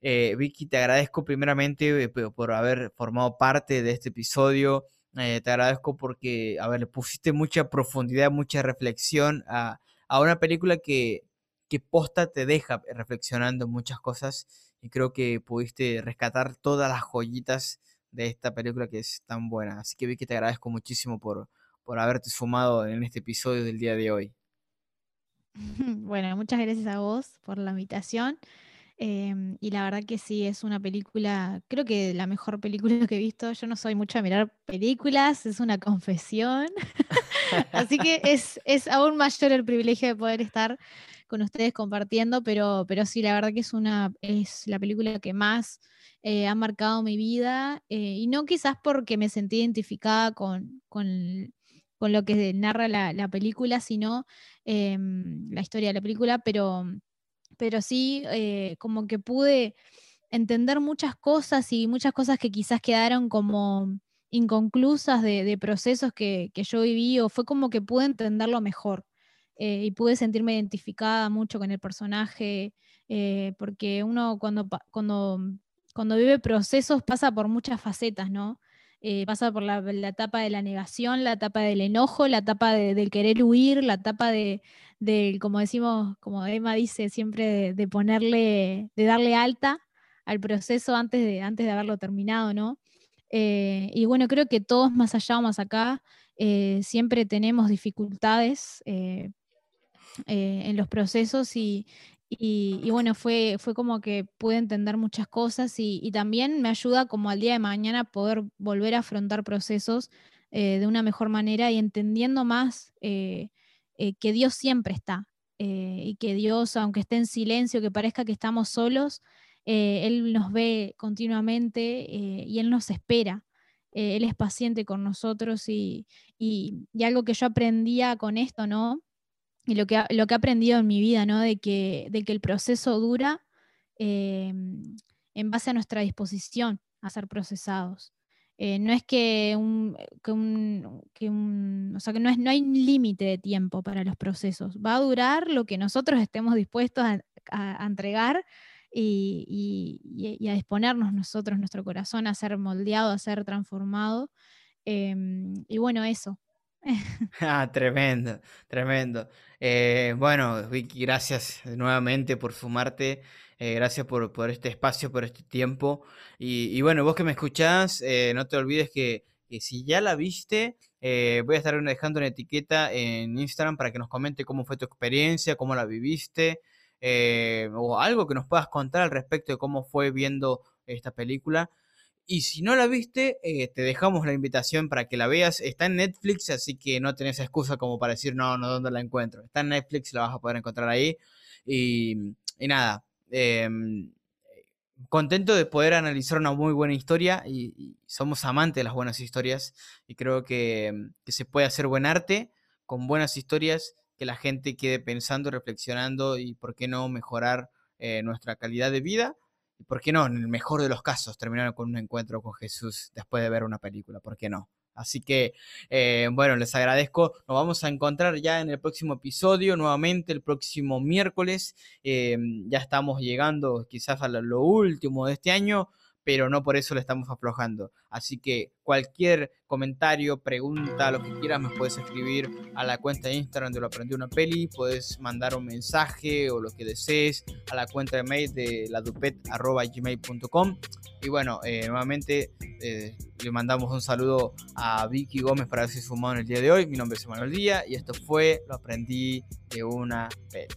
[0.00, 4.86] eh, Vicky, te agradezco primeramente eh, por haber formado parte de este episodio.
[5.14, 10.76] Te agradezco porque, a ver, le pusiste mucha profundidad, mucha reflexión a, a una película
[10.78, 11.24] que,
[11.68, 14.46] que posta te deja reflexionando muchas cosas
[14.80, 19.80] y creo que pudiste rescatar todas las joyitas de esta película que es tan buena.
[19.80, 21.48] Así que Vicky, te agradezco muchísimo por,
[21.84, 24.32] por haberte sumado en este episodio del día de hoy.
[26.08, 28.38] Bueno, muchas gracias a vos por la invitación.
[29.00, 33.16] Em, y la verdad que sí, es una película, creo que la mejor película que
[33.16, 33.52] he visto.
[33.52, 36.66] Yo no soy mucho a mirar películas, es una confesión.
[37.72, 40.78] Así que es, es aún mayor el privilegio de poder estar
[41.28, 45.32] con ustedes compartiendo, pero, pero sí, la verdad que es una, es la película que
[45.32, 45.80] más
[46.22, 47.82] eh, ha marcado mi vida.
[47.88, 51.52] Eh, y no quizás porque me sentí identificada con, con
[51.98, 54.26] con lo que narra la, película, sino
[54.64, 56.84] em, la historia de la película, pero,
[57.58, 59.74] pero sí eh, como que pude
[60.30, 63.98] entender muchas cosas y muchas cosas que quizás quedaron como
[64.30, 69.04] inconclusas de, procesos que, yo viví, o fue como que pude entenderlo mejor.
[69.58, 72.72] Eh, y pude sentirme identificada mucho con el personaje,
[73.08, 75.40] eh, porque uno cuando, cuando,
[75.94, 78.60] cuando vive procesos pasa por muchas facetas, ¿no?
[79.00, 79.78] Eh, pasa por la,
[80.08, 84.30] etapa de la negación, la etapa del enojo, la etapa del querer huir, la etapa
[84.30, 84.60] de,
[85.40, 89.80] como decimos, como Emma dice, siempre de, ponerle, de darle alta
[90.24, 92.78] al proceso antes de, antes de haberlo terminado, ¿no?
[93.30, 96.02] Y bueno, creo que todos más allá o más acá
[96.80, 98.82] siempre tenemos dificultades
[100.26, 101.86] en los procesos y,
[102.30, 107.30] y, bueno, fue, fue como que pude entender muchas cosas y, también me ayuda como
[107.30, 110.10] al día de mañana poder volver a afrontar procesos
[110.50, 113.48] eh, de una mejor manera y entendiendo más eh,
[113.96, 115.26] eh, que Dios siempre está
[115.60, 119.22] y que Dios, aunque esté en silencio, que parezca que estamos solos,
[119.64, 123.44] Él nos ve continuamente y Él nos espera.
[123.90, 126.06] él es paciente con nosotros y,
[126.38, 129.02] y algo que yo aprendía con esto, ¿no?
[129.68, 131.40] Y lo que, lo que he aprendido en mi vida, ¿no?
[131.40, 133.44] De que, de que el proceso dura
[133.98, 134.48] eh,
[135.34, 138.14] en base a nuestra disposición a ser procesados.
[138.56, 140.32] Eh, no es que un, que
[141.28, 144.78] un, o sea, que no, es, no hay límite de tiempo para los procesos.
[144.78, 148.46] Va a durar lo que nosotros estemos dispuestos a, entregar
[148.90, 150.00] y,
[150.40, 154.30] y, a disponernos nosotros, nuestro corazón, a ser moldeado, a ser transformado.
[154.86, 156.40] Em, y bueno, eso,
[157.40, 159.28] Ah, tremendo, tremendo.
[159.60, 163.22] Eh, bueno, Vicky, gracias nuevamente por sumarte.
[163.58, 166.02] Eh, gracias por, por, este espacio, por este tiempo.
[166.38, 169.24] Y, bueno, vos que me escuchás, eh, no te olvides que,
[169.60, 174.08] si ya la viste, voy a estar dejando una etiqueta en Instagram para que nos
[174.08, 176.60] comente cómo fue tu experiencia, cómo la viviste,
[177.74, 181.70] o algo que nos puedas contar al respecto de cómo fue viendo esta película.
[182.30, 185.60] Y si no la viste, eh, te dejamos la invitación para que la veas.
[185.60, 189.00] Está en Netflix, así que no tenés excusa como para decir, no, no, ¿dónde la
[189.00, 189.44] encuentro?
[189.44, 191.16] Está en Netflix, la vas a poder encontrar ahí.
[191.64, 192.16] Y,
[192.60, 194.12] nada, em,
[195.08, 199.72] contento de poder analizar una muy buena historia y, somos amantes de las buenas historias
[200.06, 200.92] y creo que,
[201.26, 202.50] se puede hacer buen arte
[202.84, 208.22] con buenas historias que la gente quede pensando, reflexionando y por qué no mejorar eh,
[208.22, 209.36] nuestra calidad de vida
[209.86, 213.12] por qué no, en el mejor de los casos, terminar con un encuentro con Jesús
[213.14, 214.68] después de ver una película, ¿por qué no?
[214.98, 215.54] Así que,
[215.90, 217.32] eh, bueno, les agradezco.
[217.46, 221.76] Nos vamos a encontrar ya en el próximo episodio, nuevamente el próximo miércoles.
[222.02, 225.88] Eh, ya estamos llegando quizás a lo último de este año
[226.28, 227.90] pero no por eso le estamos aflojando.
[228.10, 233.36] Así que cualquier comentario, pregunta, lo que quieras, me puedes escribir a la cuenta de
[233.36, 237.74] Instagram de Lo Aprendí Una Peli, puedes mandar un mensaje o lo que desees a
[237.74, 240.76] la cuenta de mail de ladupet.gmail.com
[241.22, 242.52] y bueno, eh, nuevamente
[242.82, 246.70] eh, le mandamos un saludo a Vicky Gómez para haberse sumado en el día de
[246.70, 246.86] hoy.
[246.86, 250.74] Mi nombre es Emanuel Díaz y esto fue Lo Aprendí de Una Peli.